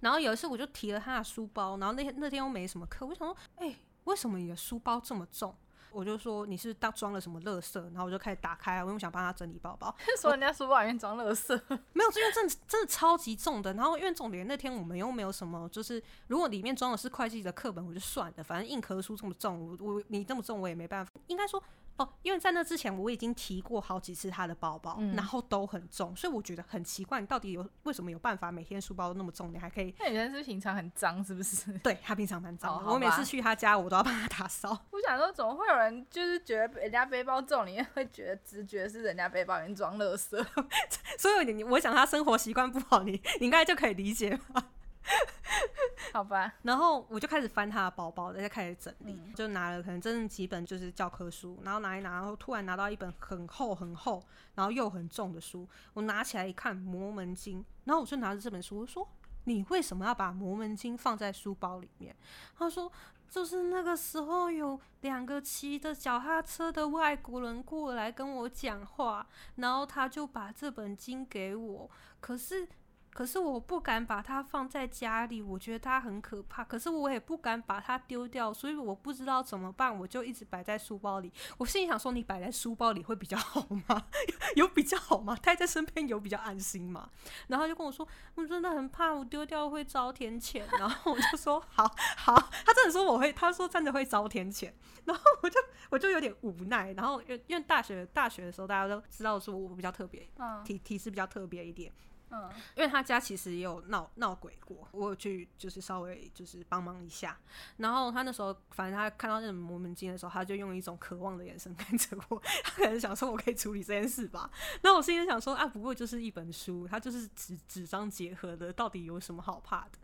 [0.00, 3.74] 然后有一次我就提了他的书包，然后那天那天又没什么课，我想说，哎，
[4.04, 5.54] 为什么你的书包这么重？
[5.92, 7.80] 我就说你是当装了什么垃圾？
[7.84, 9.94] 然后我就开始打开，我又想帮他整理包包。
[10.20, 11.54] 说人家书包里面装垃圾，
[11.94, 13.72] 没有，因为真的真的超级重的。
[13.74, 21.12] 然后因为重点那天我们又没有什么，就是如果里面装的是会计的课本，我就算了，反正硬壳书这么重，我我你这么重我也没办法。
[21.28, 21.62] 应该说。
[21.96, 29.94] 哦，因为在那之前我已经提过好几次他的包包，然后都很重，所以我觉得很奇怪，你到底有为什么有办法每天书包都那么重，你还可以？
[30.00, 31.72] 那人是平常很脏是不是？
[31.84, 34.70] 对他平常蛮脏，我每次去他家我都要帮他打扫。
[34.90, 40.44] 我想说，怎么会有人就是觉得人家背包重，你会觉得直觉是人家背包里面装垃圾？
[41.18, 44.64] 所以你我想他生活习惯不好，你你应该就可以理解吧。
[46.12, 54.22] 好吧，然后我就开始翻他的包包，再开始整理，就拿了可能真正几本就是教科书，然后拿一拿，然后突然拿到一本很厚很厚，
[54.54, 59.06] 然后又很重的书，我拿起来一看《魔门经》，然后我就拿着这本书，我说
[59.44, 62.14] ：“你为什么要把《魔门经》放在书包里面？”
[62.56, 62.90] 他说
[63.28, 71.90] ：“就是那个时候有两个骑着脚踏车的外国人过来跟我讲话，然后他就把这本经给我，
[72.20, 72.66] 可是。”
[73.14, 76.64] 可是我不敢把它放在家里，我觉得它很可怕。
[76.64, 81.32] 可是我也不敢把它丢掉，所以我不知道怎么办，我就一直摆在书包里。
[81.56, 84.06] 我心里想说，你摆在书包里会比较好吗？
[84.56, 85.38] 有比较好吗？
[85.40, 87.08] 带在身边有比较安心吗？
[87.46, 90.64] 然后就跟我说，我真的很怕我丢掉会遭天谴。
[90.76, 91.84] 然后我就说，好
[92.16, 92.34] 好。
[92.66, 94.72] 他真的说我会，他说真的会遭天谴。
[95.04, 96.92] 然后我就我就有点无奈。
[96.94, 100.28] 然后因因为大学大学的时候，大家都知道说我比较特别，
[100.64, 101.92] 体体质比较特别一点。
[102.34, 107.38] 嗯，因为他家其实也有闹闹鬼过，我有去就是稍微就是帮忙一下。
[107.76, 114.50] 然后他那时候，反正他看到那种魔门经的时候，他就用一种渴望的眼神看着我，他可能想说我可以处理这件事吧。
[114.82, 119.98] 那我心里想说啊，不过就是一本书，它就是纸纸张结合的，到底有什么好怕的？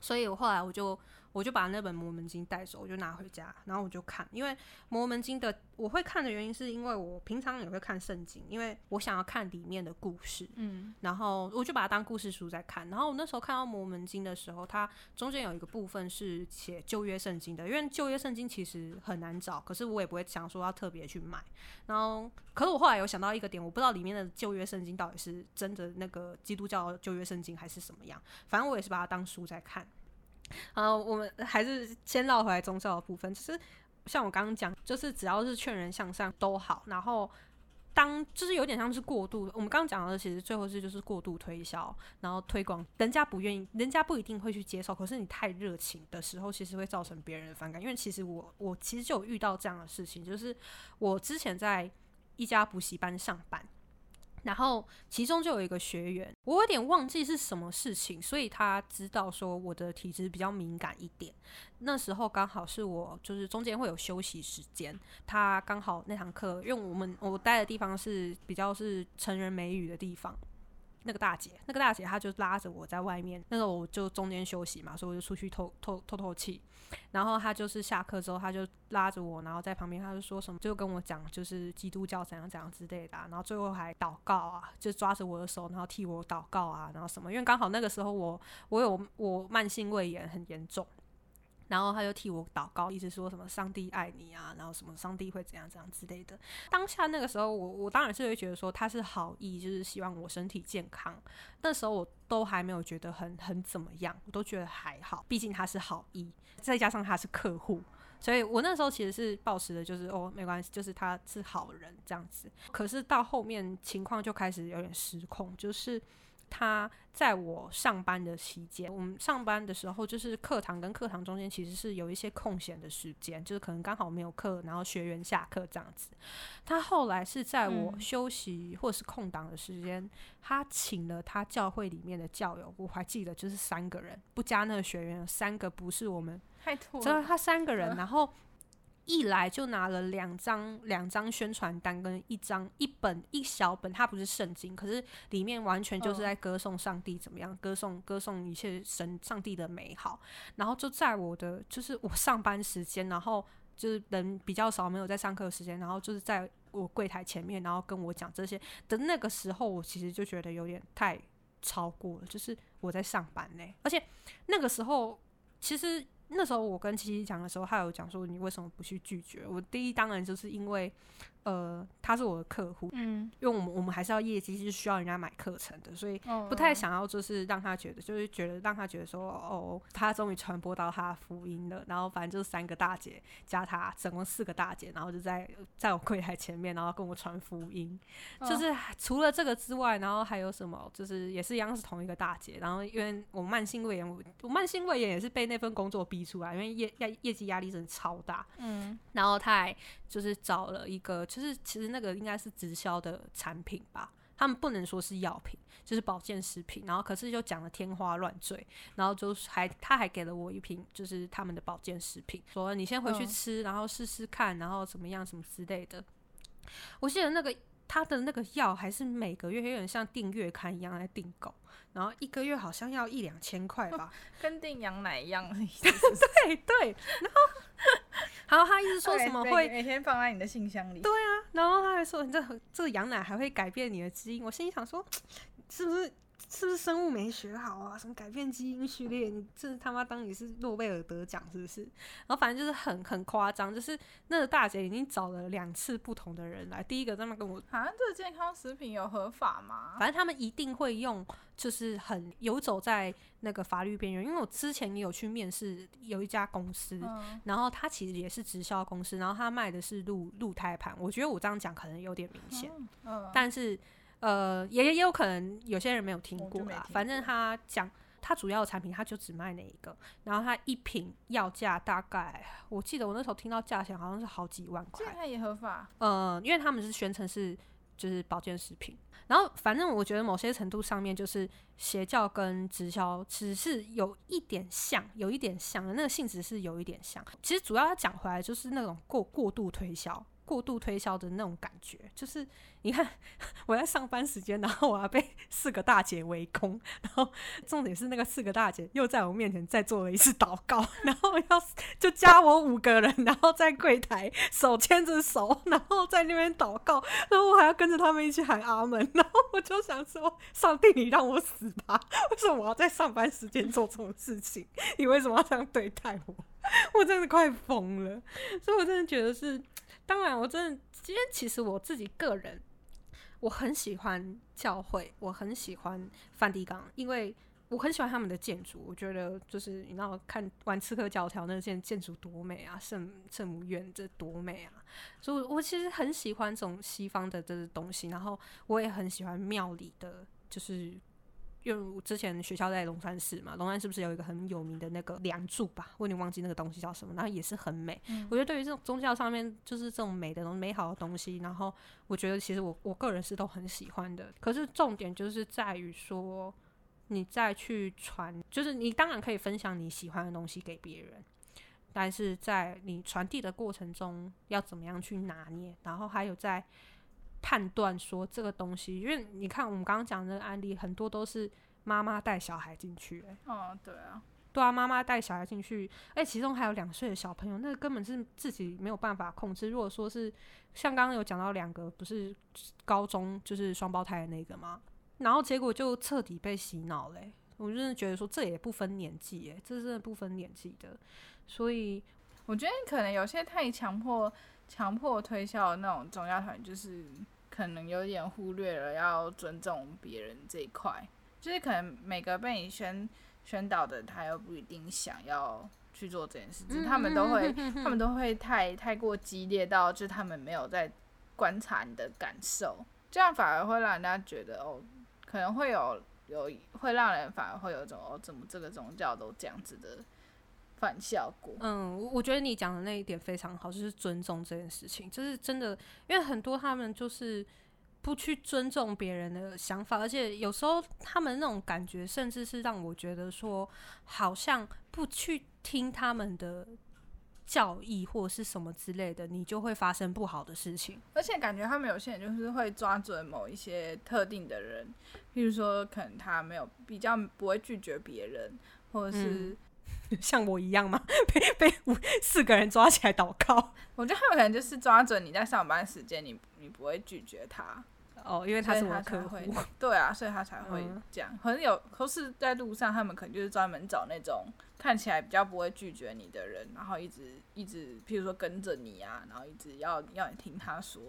[0.00, 0.98] 所以我后来我就。
[1.36, 4.26] 我就把那本《魔门经》带走，我就拿回家，然后我就看。
[4.32, 4.52] 因为
[4.88, 10.48] 《魔门经》的我会看的原因，是因为我平常也会看圣经，因为我想要看里面的故事。
[10.54, 12.88] 嗯，然后我就把它当故事书在看。
[12.88, 21.44] 然后我那时候看到《魔门经》的时候，它中间有一个部分是写旧约圣经的，因为旧约圣经其实很难找，可是我也不会想说要特别去买。
[21.84, 28.18] 然后，可是我后来有想到一个点，我不知道里面的旧约圣经到底是真的那个基督教旧约圣经还是什么样，
[28.48, 29.86] 反正我也是把它当书在看。
[30.74, 33.58] 啊，我们还是先绕回来宗教的部分，就是
[34.06, 36.82] 像我刚刚讲，就是只要是劝人向上都好。
[36.86, 37.30] 然后
[37.92, 44.94] 当就是有点像是过度，我们刚刚讲的其实最后是就是过度推销，然后推广，人家不愿意，人家不一定会去接受。
[44.94, 47.80] 可是你太热情的时候，其实会造成别人的反感。
[47.80, 50.54] 因为其实我我其实就有遇到这样的事情，就是
[50.98, 51.90] 我之前在
[52.36, 53.66] 一家补习班上班。
[54.46, 61.34] 然后其中就有一个学员，我有点忘记是什么事情，所以他知道说我的体质比较敏感一点。
[61.80, 70.34] 那时候刚好是我就是中间会有休息时间，他刚好那堂课，因为我们我待的地方是比较是成人美语的地方。
[71.06, 76.60] 那个大姐，那个大姐，她就拉着我在外面，那时候我就中间休息嘛，所以我就出去透透透透气。
[77.12, 83.16] 然后她就是下课之后，她就拉着我，然后在旁边，她就说什么，就跟我讲，就是基督教怎样怎样之类的。
[83.16, 90.86] 然后最后还祷告啊，就抓着我的手，然后替我祷告啊，然后什么，因为刚好那个时候我我有我慢性胃炎很严重。
[91.68, 96.38] 然后他就替我祷告，一直说什么上帝爱你啊，然后什么上帝会怎样怎样之类的。
[96.70, 101.20] 当下那个时候，我我当然是会觉得说他是好意，就是希望我身体健康。
[101.62, 107.82] 那时候我都还没有觉得很很怎么样，我都觉得还好，毕竟他是好意，再加上他是客户，
[108.20, 112.50] 所以我那时候其实是抱持的就是哦没关系，就是他是好人这样子。
[112.70, 116.00] 可是到后面情况就开始有点失控，就是。
[116.48, 126.10] 他在我上班的期间，我们上班的时候，就是课堂跟课堂中间其实是有一些空闲的时间，就是可能刚好没有课，然后学员下课这样子。
[126.64, 130.08] 他后来是在我休息或是空档的时间，
[130.40, 138.30] 他请了他教会里面的教友，我还记得就是三个人，不加那个学员，三个不是我们，太多，他三个人，然后
[139.06, 150.20] 一来就拿了两张两张宣传单跟一张一本一小本，它不是圣经，可是里面完全就是在歌颂上帝怎么样，歌颂歌颂一切神上帝的美好。
[150.56, 153.44] 然后就在我的就是我上班时间，然后
[153.76, 161.16] 就是人比较少，没有在上课时间，然后就是在我柜台前面，然后跟我讲这些的那个时候，我其实就觉得有点太
[161.62, 164.02] 超过了，就是我在上班呢，而且
[164.46, 165.20] 那个时候
[165.60, 166.04] 其实。
[166.28, 169.60] 那时候我跟七七讲的时候，他有讲说你为什么不去拒绝我？
[169.60, 170.92] 第一当然就是因为。
[171.46, 181.84] 呃，他是我的客户，嗯，因为我们我们还是要业绩，是需要人家买课程的，所以不太想要就是让他觉得，就是觉得让他觉得说，哦，他终于传播到他的福音了。
[181.86, 187.96] 然后反正就是三个大姐加他，总共四个大姐，然后就在在我柜台前面，然后跟我传福音。
[188.40, 190.90] 就是除了这个之外，然后还有什么？
[190.92, 192.58] 就是也是一样是同一个大姐。
[192.60, 198.44] 然后因为我慢性胃炎，我慢性胃炎也是被那份工作逼出来，因为业业业绩压力真的超大。
[198.56, 199.76] 嗯，然后他还
[200.08, 201.24] 就是找了一个。
[201.36, 206.84] 就是其实那个应该是直销的产品吧，他们不能说是药品，就是保健食品。
[206.86, 216.02] 然后可是就讲的天花乱坠，然后就还他还给了我一瓶就是他们的保健食品，说你先回去吃，然后试试看，然后怎么样什么之类的。
[217.00, 217.54] 我记得那个
[217.86, 221.54] 他的那个药还是每个月有点像订阅刊一样来订购，
[221.96, 225.48] 然后一个月好像要一两千块吧， 跟订羊奶一样。
[225.50, 227.62] 对对，然后。
[228.48, 231.00] 然后他一直说什么会每天放在你的信箱里？
[231.00, 232.40] 对啊，然后他还说你这
[232.72, 234.44] 这个羊奶还会改变你的基因。
[234.44, 235.04] 我心里想说，
[235.68, 236.10] 是不是
[236.48, 237.98] 是不是生物没学好啊？
[237.98, 239.28] 什么改变基因序列？
[239.28, 241.82] 你这他妈当你是诺贝尔得奖是不是？
[241.82, 249.96] 然后反正就是很很夸张，就是那个大姐已经找了两次不同的人来，第一个在那跟我，好像这个健康食品有合法吗？
[249.98, 251.26] 反正他们一定会用。
[251.56, 257.00] 就是很游走在那个法律边缘，因为我之前也有去面试，有一家公司，
[257.44, 260.94] 然后他其实也是直销公司，然后他卖的是鹿鹿胎盘。
[260.98, 262.70] 我觉得我这样讲可能有点明显，
[263.32, 263.78] 但是
[264.20, 266.86] 呃，也也有可能有些人没有听过啦。
[266.90, 275.88] 反正他讲他主要的产品，他就只卖那一个，然后他一瓶要价大概，我记得我那时候听到价钱好像是好几万块，这也合法。
[275.98, 277.56] 嗯，因为他们是宣称是
[277.96, 278.98] 就是保健食品。
[279.28, 287.24] 然后，反正我觉得某些程度上面，就是邪教跟直销只是有一点像，有一点像的那个性质是有一点像。
[287.42, 290.24] 其实主要要讲回来，就是那种过过度推销。
[290.46, 292.46] 过度推销的那种感觉，就是
[292.82, 293.06] 你看
[293.66, 297.30] 我在上班时间，然后我要被 四个大姐围攻，然后
[297.66, 301.62] 重点是那个四个大姐又在我面前再做了一次祷告， 然后要
[301.98, 314.66] 就加我五个人，然后在柜台手牵着手，然后在那边祷告，然后我还要跟着他们一起喊阿门，然后我就想说，上帝你让我死吧，为什么我要在上班时间做这种事情？
[314.96, 316.34] 你为什么要这样对待我？
[316.94, 318.22] 我真的快疯了，
[318.62, 319.60] 所以我真的觉得是。
[320.04, 322.62] 当然，我真的今天其实我自己个人，
[323.40, 327.34] 我很喜欢教会，我很喜欢梵蒂冈，因为
[327.70, 328.84] 我很喜欢他们的建筑。
[328.86, 334.72] 我觉得就是你知道看玩刺客教条那件建筑多美啊，圣圣母院这多美啊，
[335.20, 338.08] 所以我其实很喜欢这种西方的这东西。
[338.08, 340.94] 然后我也很喜欢庙里的就是。
[341.66, 345.90] 因为我之前学校在龙山寺嘛，龙山是不是有一个很有名的那个梁柱吧？
[345.98, 348.00] 我有点忘记那个东西叫什么，然后也是很美。
[348.30, 351.74] 我觉得对于这种宗教上面，就是这种美的、美好的东西，然后
[352.06, 354.32] 我觉得其实我我个人是都很喜欢的。
[354.38, 356.54] 可是重点就是在于说，
[357.08, 361.24] 你再去传，就是你当然可以分享你喜欢的东西给别人，
[361.92, 365.74] 但是在你传递的过程中，要怎么样去拿捏？
[365.82, 366.64] 然后还有在。
[367.42, 371.50] 判断说这个东西，因为你看我们刚刚讲那个案例，很多都是
[371.84, 374.22] 妈妈带小孩进去，哎，哦，对啊，
[374.52, 379.70] 对啊，妈妈带小孩进去，哎，其中还有两岁的小朋友，那根本是自己没有办法控制。
[379.70, 380.32] 如果说是
[380.74, 382.34] 像刚刚有讲到两个不是
[382.84, 384.80] 高中就是双胞胎的那个吗？
[385.18, 390.98] 然后结果就彻底被洗脑嘞，我真的觉得说这也不分年纪，哎，这真的不分年纪的，
[391.46, 392.02] 所以
[392.44, 394.30] 我觉得可能有些太强迫、
[394.68, 397.04] 强迫推销的那种宗教团，就是。
[397.48, 401.08] 可能有点忽略了要尊重别人这一块，
[401.40, 403.08] 就是可能每个被你宣
[403.46, 410.92] 宣导的，他又不一定想要去做这件事，情，他们都会，他们都会太太过激烈到，就他们没有在
[411.34, 414.82] 观察你的感受，这样反而会让人家觉得哦，
[415.24, 419.96] 可能会有有会让人反而会有种哦，怎么这个宗教都这样子的。
[420.76, 421.54] 反效果。
[421.60, 425.76] 嗯，我觉得你讲的那一点非常好，就是尊重这件事情，就是真的，
[426.08, 427.44] 因为很多他们就是
[428.02, 433.68] 不去尊重别人的想法，而且有时候他们那种感觉，甚至是让我觉得说，
[434.04, 436.68] 好像不去听他们的
[437.44, 441.00] 教义或是什么之类的，你就会发生不好的事情。
[441.14, 444.92] 而且感觉他们有些人就是会抓准某一些特定的人，
[445.34, 448.58] 譬如说可能他没有比较不会拒绝别人，
[448.92, 449.56] 或者是
[450.20, 451.02] 像我一样吗？
[451.32, 453.72] 被被五四个人抓起来祷告？
[453.96, 457.82] 我觉得他们可能就是抓准你在上班时间，你你不会拒绝他。
[458.24, 459.38] 哦，因为他是我客户，
[459.78, 461.38] 对啊，所以他才会这样。
[461.40, 464.44] 可能有，可是在路上，他们可能就是专门找那种
[464.76, 471.00] 看起来比较不会拒绝你的人，然后一直一直，譬如说跟着你啊，然后一直要要你听他说，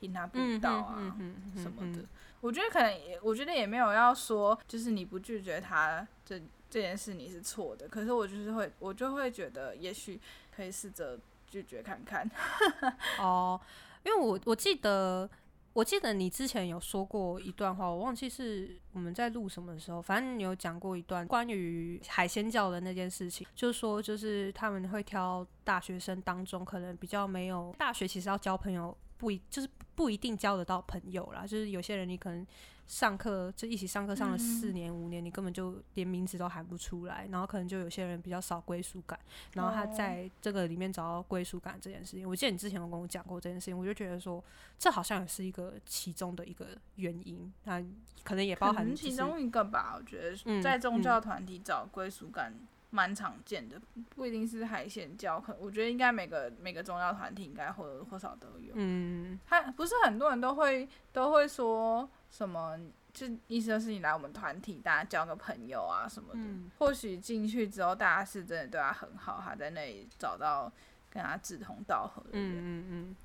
[0.00, 1.14] 听他布道啊
[1.54, 2.02] 什么的。
[2.40, 6.40] 我觉得可能也，我觉得也没有要说，就是你不拒绝他这
[6.70, 7.88] 这件事你是错的。
[7.88, 10.20] 可是我就是会，我就会觉得，也许
[10.54, 12.30] 可以试着拒绝看看。
[13.18, 13.60] 哦，
[14.04, 15.28] 因为我我记得。
[15.74, 32.44] 我记得你之前有说过一段话，我忘记是我们在录什么的时候，反正你有讲过一段关于海鲜教的那件事情，就是说，就是他们会挑大学生当中可能比较没有大学，其实要交朋友不一，就是不一定交得到朋友啦，就是有些人你可能。
[32.88, 39.18] 上课就一起上课上了四年五年，你根本就连名字都喊不出来，然后可能就有些人比较少归属感，
[39.52, 44.42] 然后他在这个里面找到归属感这件事情，我记得你之前有跟我讲过这件事情，我就觉得说
[44.78, 46.66] 这好像也是一个其中的一个
[46.96, 47.84] 原因，那
[48.24, 49.94] 可能也包含其中一个吧。
[49.98, 52.54] 我觉得在宗教团体找归属感
[52.90, 53.80] 蛮常见的，
[54.14, 58.72] 不一定是海鲜教，可我觉得应该每个每个宗教团体应该或多或少都有。
[58.74, 62.08] 嗯，他不是很多人都会都会说。
[62.30, 62.78] 什么？
[63.14, 66.40] 就意思就是你来我们团体，大家交个朋友啊什么的。
[66.78, 70.70] 或许进去之后，大家是真的对他很好，他在那里找到
[71.10, 72.50] 跟他志同道合的人。
[72.50, 73.16] 嗯嗯嗯。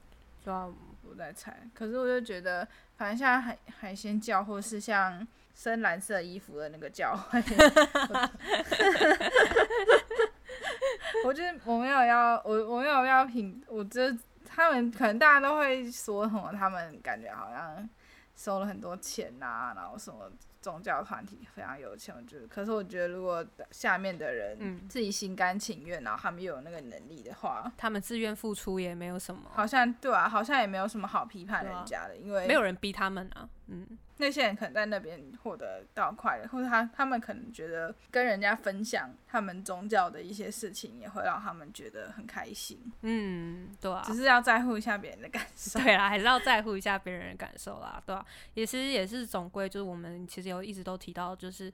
[0.44, 7.42] 主要我在猜，可是我就觉得，反正像海海鲜教，或是像深蓝色衣服的那个教会，
[11.26, 17.90] 我觉得我没有要我我没有要评，我觉得他们可能大家都会说什么，他们感觉好像。
[18.36, 20.28] 收了很多钱呐，然后什么
[20.60, 22.48] 宗教团体非常有钱，我觉得。
[22.48, 29.42] 可是我觉得，如果下面的人自己心甘情愿，然后他们又有那个能力的话，他们自愿付出也没有什么。
[29.54, 33.48] 好像对啊，好像也没有什么好批判人家的，因为没有人逼他们啊。
[33.68, 33.88] 嗯。
[34.18, 42.80] 那些人可能在那边获得到快乐，或者他他们可能觉得跟人家分享他们宗教的一些事情，也会让他们觉得很开心。
[43.02, 45.80] 嗯，对啊，只是要在乎一下别人的感受。
[45.80, 48.24] 对啦， 还是要在乎一下别人的感受啦，对啊？
[48.54, 51.74] 也其实也是总归，就是我们其实有一直都提到，就是。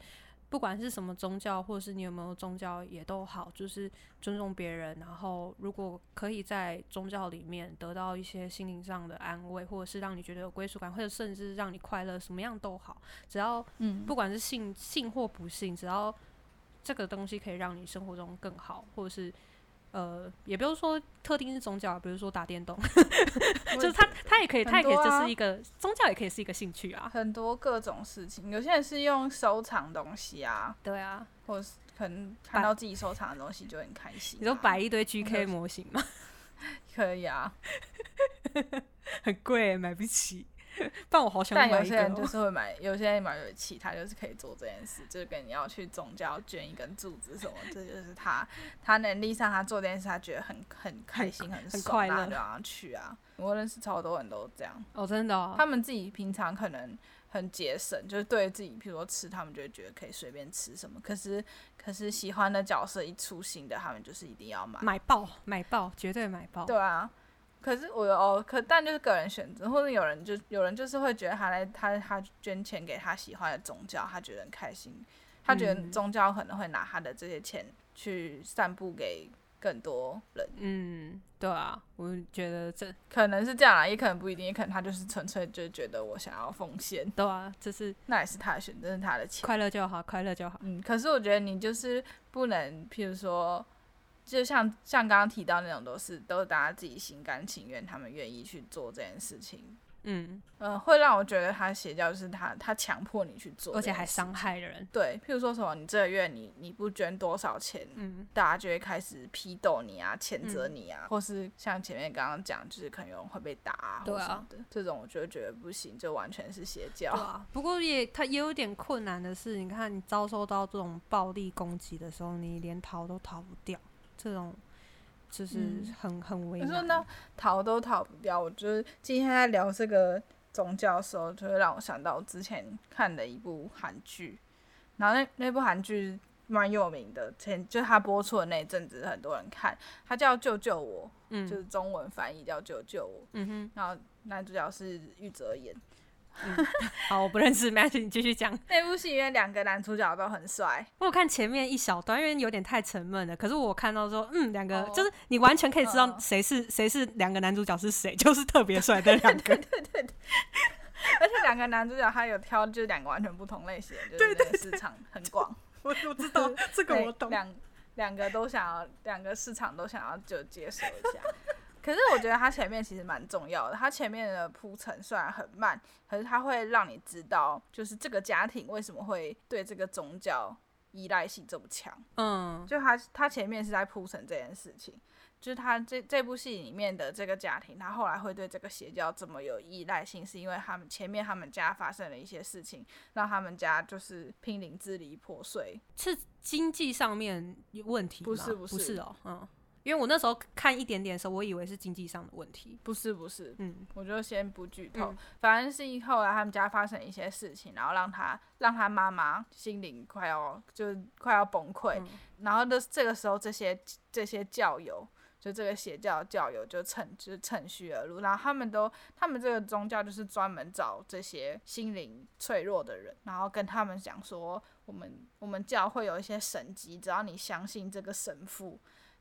[0.49, 3.89] 不管是什么宗教，或者是你有没有宗教也都好，就是
[4.21, 4.97] 尊重别人。
[4.99, 13.01] 然后，如果可以在宗教里面得到一些心灵上的安慰，或者是让你觉得有归属感，或者甚至让你快乐，什么样都好。
[13.27, 16.13] 只要，嗯，不管是信信或不信，只要
[16.83, 19.33] 这个东西可以让你生活中更好，或者是。
[19.91, 22.77] 呃，也不用说特定是宗教，比如说打电动，
[23.75, 27.09] 就是他他也可以，他也可以就是一个宗教，也可以是一个兴趣啊。
[27.11, 34.39] 很多各种事情，有些人是用收藏东西啊，对啊，或是可能看到自己收藏的东西就很开心。
[34.39, 36.03] 你都摆一堆 GK 模型吗？
[36.93, 37.51] 可以啊，
[39.23, 40.45] 很贵，买不起。
[41.09, 48.47] 但我好想买但有些人就是会买，有些人买有其他就是可以做这件事，就是跟你要去宗教捐一根柱子什么，这就是他
[48.83, 53.17] 他能力上他做这件事，他觉得很很开心很很快乐，就让他去啊。
[53.37, 56.97] 我认识超多人都这样哦，真的哦，他们自己平常可能
[57.29, 60.99] 很节省，就是对自己，比如说吃，他们就会觉得可以随便吃什么。
[60.99, 61.43] 可是
[61.77, 66.65] 可是喜欢的角色一出新的，他们就是一定要买买爆买爆，绝对买爆。
[66.65, 67.09] 对啊。
[67.61, 75.05] 可是我哦，可但就是个人选择，或者有人就有人就是会觉得他来他他捐钱给他喜欢的宗教，他觉得很开心，
[75.43, 79.29] 他觉得宗教可能会拿他的这些钱去散布给
[79.59, 80.49] 更多人。
[80.57, 87.07] 嗯，对啊，我觉得这可能是这样啊，也可能不一定，也可能他就是纯粹就觉得我想要奉献。
[87.11, 90.57] 对啊，这是那也是他的选择，是他的钱，快乐就好，快乐就好。
[90.63, 92.01] 嗯，可是我觉得你就是
[92.31, 93.65] 不能，譬如说。
[94.29, 99.77] 就像像刚刚提到那种，都是都是大家自己心甘情愿，他们愿意去做这件事情。
[100.03, 104.87] 嗯嗯，会让我觉得他邪教就是他他强迫你去做，而且还伤害人。
[104.93, 117.11] 对，譬如说什么，你这个月你你不捐多少钱，嗯，大家就会开始批斗你啊，谴责你啊，或是像前面刚刚讲，就是可能有人会被打啊，对啊的这种，我就觉得不行，就完全是邪教。
[117.11, 123.77] 啊，不过也他也有点困难的是，你看你遭受到这种暴力攻击的时候，你连逃都逃不掉。
[124.21, 124.53] 这种
[125.29, 126.67] 就是很很危难。
[126.67, 127.05] 说呢，
[127.37, 128.37] 逃都逃不掉。
[128.37, 134.37] 我觉得今天在聊这个宗教的时候，就会让我想到之前看的一部韩剧，
[134.97, 139.77] 然后那那部韩剧蛮有名的，前就他播出的那一阵子，很多人看。
[140.05, 143.21] 他叫《救救我》，嗯，就是中文翻译叫《救救我》。
[143.33, 145.73] 嗯哼，然后男主角是玉泽演。
[147.09, 148.57] 好，我不认识 Matthew，你继续讲。
[148.69, 150.85] 那部戏因为两个男主角都很帅。
[150.99, 153.35] 我看前面一小段，因为有点太沉闷了。
[153.35, 159.55] 可是我看到说，嗯，两个就是你完全可以知道谁是谁是两个男主角是谁，就是特别帅的两个。
[159.55, 160.09] 对 对对。
[161.19, 165.55] 而且两个男主角他有挑，就是两个完全不同类型，就是市场很广。
[165.81, 167.29] 我我知道这个我懂。
[167.29, 167.55] 两
[167.95, 171.19] 两个都想要，两个市场都想要就接受一下。
[171.81, 180.55] 可是我觉得他前面其实蛮重要的，他前面的铺陈虽然很慢，可是他会让你知道，就是这个家庭为什么会对这个宗教
[180.91, 181.93] 依赖性这么强。
[182.15, 184.99] 嗯，就他他前面是在铺陈这件事情。
[185.41, 195.79] 就是他这这部戏里面的这个家庭，他后来会对这个邪教这么有依赖性，是因为他们前面他们家发生了一些事情，让他们家就是濒临支离破碎。
[195.95, 199.47] 是经济上面有问题不是不是哦，嗯，
[199.83, 202.79] 因为我那时候看一点点的时候，我以为是经济上的问题。
[202.83, 205.13] 不是不是，嗯，我就先不剧透。
[205.39, 212.01] 反正是后来他们家发生一些事情，然后让他让他妈妈心灵快要就是快要崩溃，
[212.41, 213.79] 然后的这个时候，这些
[214.11, 215.07] 这些教友。
[215.39, 228.77] 就这个邪教教友就趁就是趁虚而入，然后他们都他们这个宗教就是专门找这些心灵脆弱的人，然后跟他们讲说，我们我们教会有一些神迹，只要你相信这个神父，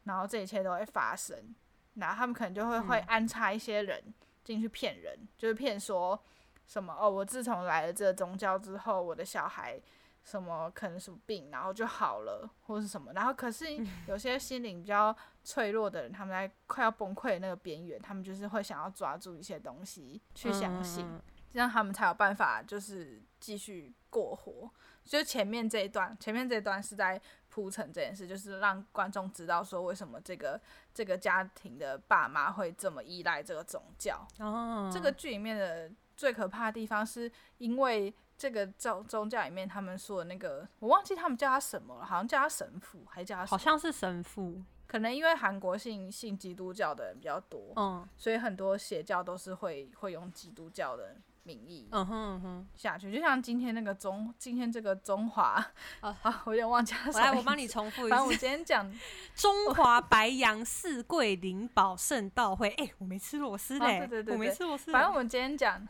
[0.09, 1.55] 然后这一切都会发生。
[1.95, 4.03] 然后他们可能就会会安插一些人
[4.43, 6.21] 进去骗人，就是骗说
[6.67, 9.81] 什么哦，我自从来了这个宗教之后，我的小孩。
[10.25, 13.65] 什么可能什么病，然后就好了，或者是什么，然后可是
[14.07, 21.19] 有些心灵比较脆弱的人，他们在快要崩溃的那个边缘，他们就是会想要抓住一些东西去相信，
[21.51, 24.71] 这样他们才有办法就是继续过活。
[25.03, 27.19] 就前面这一段，前面这一段是在
[27.59, 30.61] 铺陈这件事，就是让观众知道说为什么这个
[30.95, 34.25] 这个家庭的爸妈会这么依赖这个宗教。
[34.39, 38.15] 哦，这个剧里面的最可怕的地方是因为。
[38.39, 44.63] 这个宗宗教里面，他们说的那个，我忘记他们叫他什么了，好像叫他神父，还叫他好像是神父。
[44.87, 51.17] 可能因为韩国信信基督教的人比较多，嗯，所以很多邪教都是会会用基督教的
[51.49, 53.11] 名义，嗯哼哼下去。
[53.11, 55.65] 就像今天那个中，今天这个中华，
[56.01, 57.13] 啊，我有点忘记了。
[57.13, 58.17] 来，我帮你重复一下。
[58.17, 58.93] 反正我今天讲
[59.35, 62.69] 中华白羊四桂灵宝圣道会。
[62.77, 64.93] 哎，我没吃螺丝嘞，对对对，我没吃螺丝。
[64.93, 65.89] 反正我们今天讲。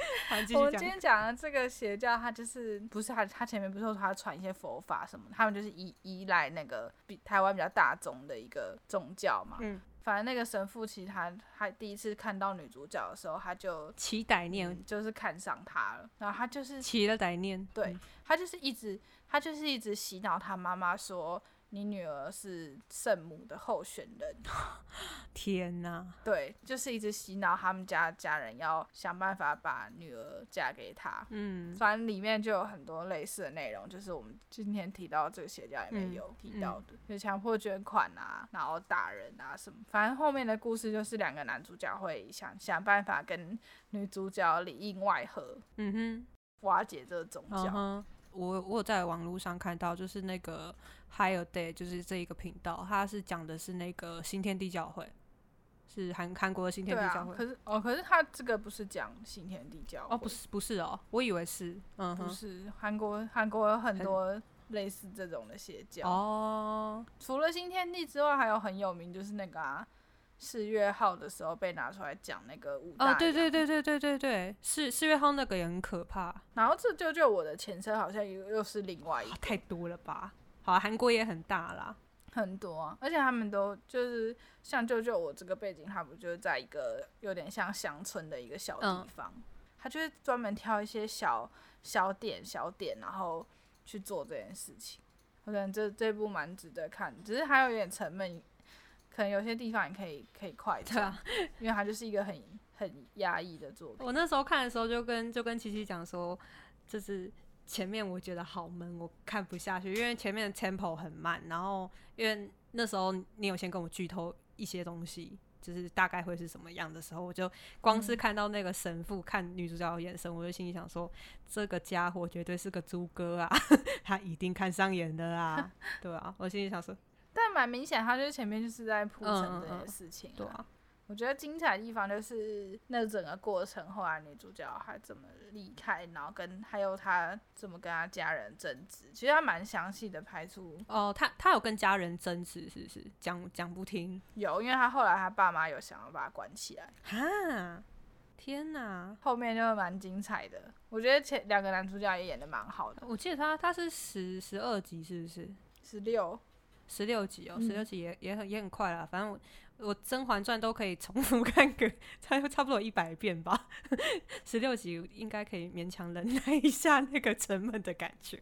[0.54, 9.58] 我们今天讲的这个邪教，他就是不是他，他前面不是说他传一些佛法什么，他们就是依依赖那个比台湾比较大宗的一个宗教嘛。
[9.60, 16.10] 嗯，反正那个神父其实他他第一次看到女主角的时候，他就起歹念，就是看上她了。
[16.18, 21.42] 然后他就是起了歹念，对他就是一直他就是一直洗脑他妈妈说。
[21.72, 24.36] 你女儿是圣母的候选人，
[25.32, 26.04] 天哪！
[26.24, 31.24] 对，就是一直洗脑他们家家人要想办法把女儿嫁给他。
[31.30, 39.78] 嗯，反正里面就有很多类似的内容，就是我们今天提到这个邪教里面有提到的，就强迫捐款啊，然后打人啊什么。
[39.88, 43.56] 反正后面的故事就是两个男主角会想想办法跟
[43.90, 46.26] 女主角里应外合，嗯哼，
[46.62, 48.04] 瓦解这个宗教。
[48.32, 50.74] 我我有在网络上看到，就是那个
[51.16, 55.10] Higher Day，就是这一个频道，它是讲的是那个新天地教会，
[55.92, 57.34] 是韩韩国的新天地教会。
[57.34, 67.04] 可是哦，可是他这个不是讲新天地教哦，不是不是哦，我以为是，嗯，不是韩国韩国有很多类似这种的邪教哦。
[67.18, 69.86] 除了新天地之外，还有很有名就是那个啊。
[70.42, 76.34] 四月号的时候被拿出来讲那个五大，哦，对对对对对对对，四四月号那个也很可怕。
[76.54, 80.32] 然后这就就我的前车好像又又是另外一个，太多了吧？
[80.62, 81.94] 好，韩国也很大啦，
[82.32, 89.30] 很多，啊，而且他们都就是像舅舅我这个背景，他不就是在一个有点像乡村的一个小地方，
[89.78, 91.50] 他就是专门挑一些小
[91.82, 93.46] 小点小点，然后
[93.84, 95.02] 去做这件事情。
[95.44, 98.42] 我感觉这这部蛮值得看，只是还有点沉闷。
[99.20, 101.14] 可能有些地方也可以可以快转，
[101.58, 102.42] 因为它就是一个很
[102.76, 104.06] 很压抑的作品。
[104.06, 106.38] 我那时候看的时候就跟就跟琪琪讲说，
[106.88, 107.30] 就是
[107.66, 111.42] 前面我觉得好闷，我看不下去，因为前面的 tempo 很慢。
[111.48, 117.52] 然后因为那时候你有先跟我剧透一些东西，就是大概会是什么样的时候，我就
[117.82, 121.12] 光是看到那个神父看女主角的眼神，我就心里想说，
[121.46, 123.50] 这个家伙绝对是个猪哥啊，
[124.02, 126.96] 他一定看上眼的啊， 对啊，我心里想说。
[127.42, 130.32] 但蛮明显，他就是前面就是在铺陈这些事情。
[130.36, 130.66] 对啊，
[131.06, 140.78] 我觉得精彩的地方就是那整个过程，后来女主角还怎么离开，然后跟还有她怎么跟她家人争执，其实她蛮详细的拍出。
[140.86, 143.04] 哦，她她有跟家人争执，是不是？
[143.18, 144.20] 讲讲不听。
[144.34, 146.92] 有，因为她后来她爸妈有想要把她关起来。
[147.02, 147.82] 哈，
[148.36, 149.16] 天哪！
[149.20, 150.72] 后面就蛮精彩的。
[150.88, 153.02] 我觉得前两个男主角也演的蛮好的。
[153.06, 155.48] 我记得他他是十十二集，是不是？
[155.82, 156.38] 十六，
[156.90, 159.40] 十六集哦，十六集也也很也很快啦，反正我。
[159.82, 163.66] 我《甄嬛传》都可以重复 看个差差不多一百遍吧，
[164.44, 168.38] 十六集应该可以勉强忍耐一下那个沉闷的感觉。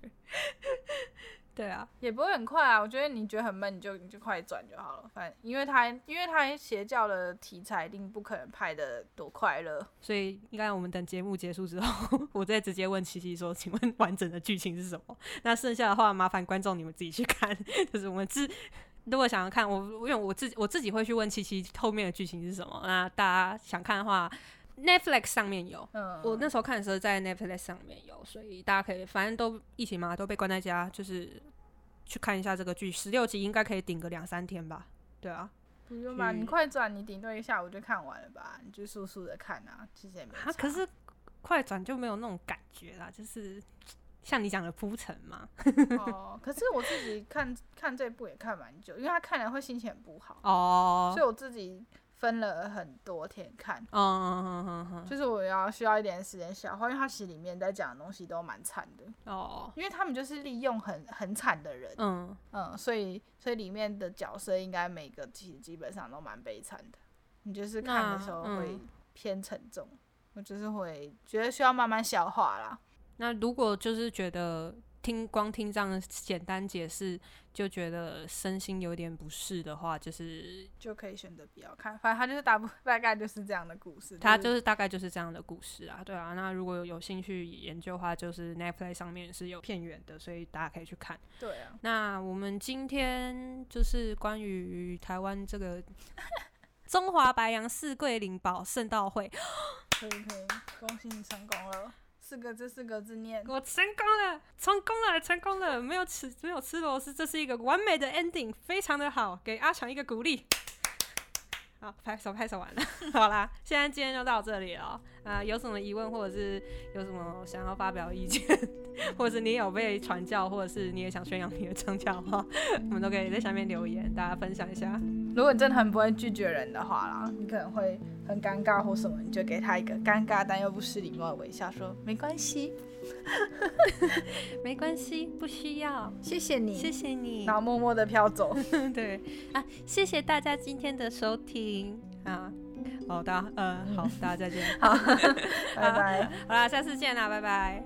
[1.59, 2.80] 对啊，也不会很快啊。
[2.80, 5.11] 我觉得你觉得很闷，你就你就快转就好了。
[5.12, 17.56] 反正因为他因为他邪教的题材一定不可能拍的多快乐，所以应该我们等节目结束之后， 我再直接问七七说：“请问完整的剧情是什么？”那剩下的话，麻烦观众你们自己去看。
[17.92, 18.48] 就是我们自。
[19.11, 22.82] 如果想要看我，因为我自我自己会去问七七后面的剧情是什么。
[22.84, 24.30] 那大家想看的话
[24.79, 25.89] ，Netflix 上面有。
[25.93, 26.20] 嗯。
[26.22, 31.43] 我那时候看的时候在 Netflix 上面有，所以大家可以反正都疫情嘛，都被关在家，就是
[32.05, 32.91] 去看一下这个剧。
[32.91, 34.87] 十六集应该可以顶个两三天吧？
[35.20, 35.51] 对啊。
[35.87, 36.33] 不用吧？
[36.33, 38.61] 你快转，你顶多一下午就看完了吧？
[38.64, 40.33] 你就速速的看啊，其实也没。
[40.35, 40.87] 啊，可是
[41.41, 43.62] 快转就没有那种感觉啦，就是。
[44.20, 45.49] 像你讲的铺陈嘛，
[45.99, 51.83] 哦，可是我自己看看这部也看蛮久，因为他看了会心情很不好哦，所以我自己
[52.19, 59.05] 分了很多天看，哦，就是我要需要一点时间消化，因为他其实里面在讲的东西都蛮惨的。
[59.33, 62.37] 哦，因为他们就是利用很很惨的人，嗯。
[62.51, 66.99] 嗯，所以所以里面的角色应该每个其实基本上都蛮悲惨的，
[67.45, 68.79] 你就是看的时候会
[69.12, 69.89] 偏沉重，
[70.35, 72.79] 我就是会觉得需要慢慢消化啦。
[73.19, 77.18] 那如果就是觉得听光听这样简单解释，
[77.53, 81.99] 就觉得身心有点不适的话，就是就可以选择不要看。
[81.99, 86.34] 反正他就是大部 大概就是这样的故事，他就是大概就是这样的故事啊，对啊。
[86.34, 91.18] 那如果有有兴趣研究的话，就是 Netflix 上面是有片源的，所以大家可以去看。
[91.38, 91.78] 对啊。
[91.82, 95.82] 那我们今天就是关于台湾这个
[96.86, 99.30] 中华白羊四桂林宝圣道会，
[100.01, 100.46] 可以可以，
[100.80, 101.92] 恭喜你成功了。
[102.29, 103.43] 四个字，四个字念。
[103.49, 105.81] 我成功了，成功了，成功了！
[105.81, 110.45] 没有吃，没有吃螺丝，这是一个完美的 ending，非常的好，给阿强一个鼓励。
[111.81, 112.83] 好，拍手，拍手完了。
[113.14, 115.01] 好啦，现在今天就到这里了。
[115.24, 116.62] 啊，有什么疑问，或者是
[116.95, 118.47] 有什么想要发表意见，
[119.16, 122.45] 或者是你有被传教，或者是你也想宣扬你的宗教的话，
[122.91, 125.01] 我们都可以在下面留言，大家分享一下。
[125.35, 132.72] 如果你真的很不会拒绝人的话啦，你可能会很尴尬或什么，你就给他一个尴尬但又不失礼貌的微笑，说没关系。
[134.64, 138.57] 没关系，不需要，谢谢你，谢谢你，然后默默的飘走。
[138.93, 139.20] 对。
[139.53, 141.99] 啊，谢谢大家今天的收听。
[142.24, 142.53] 啊，
[143.09, 144.95] 好的，呃，好，大家再见， 好，
[145.76, 147.83] 拜拜，好啦，下次见啦，拜拜。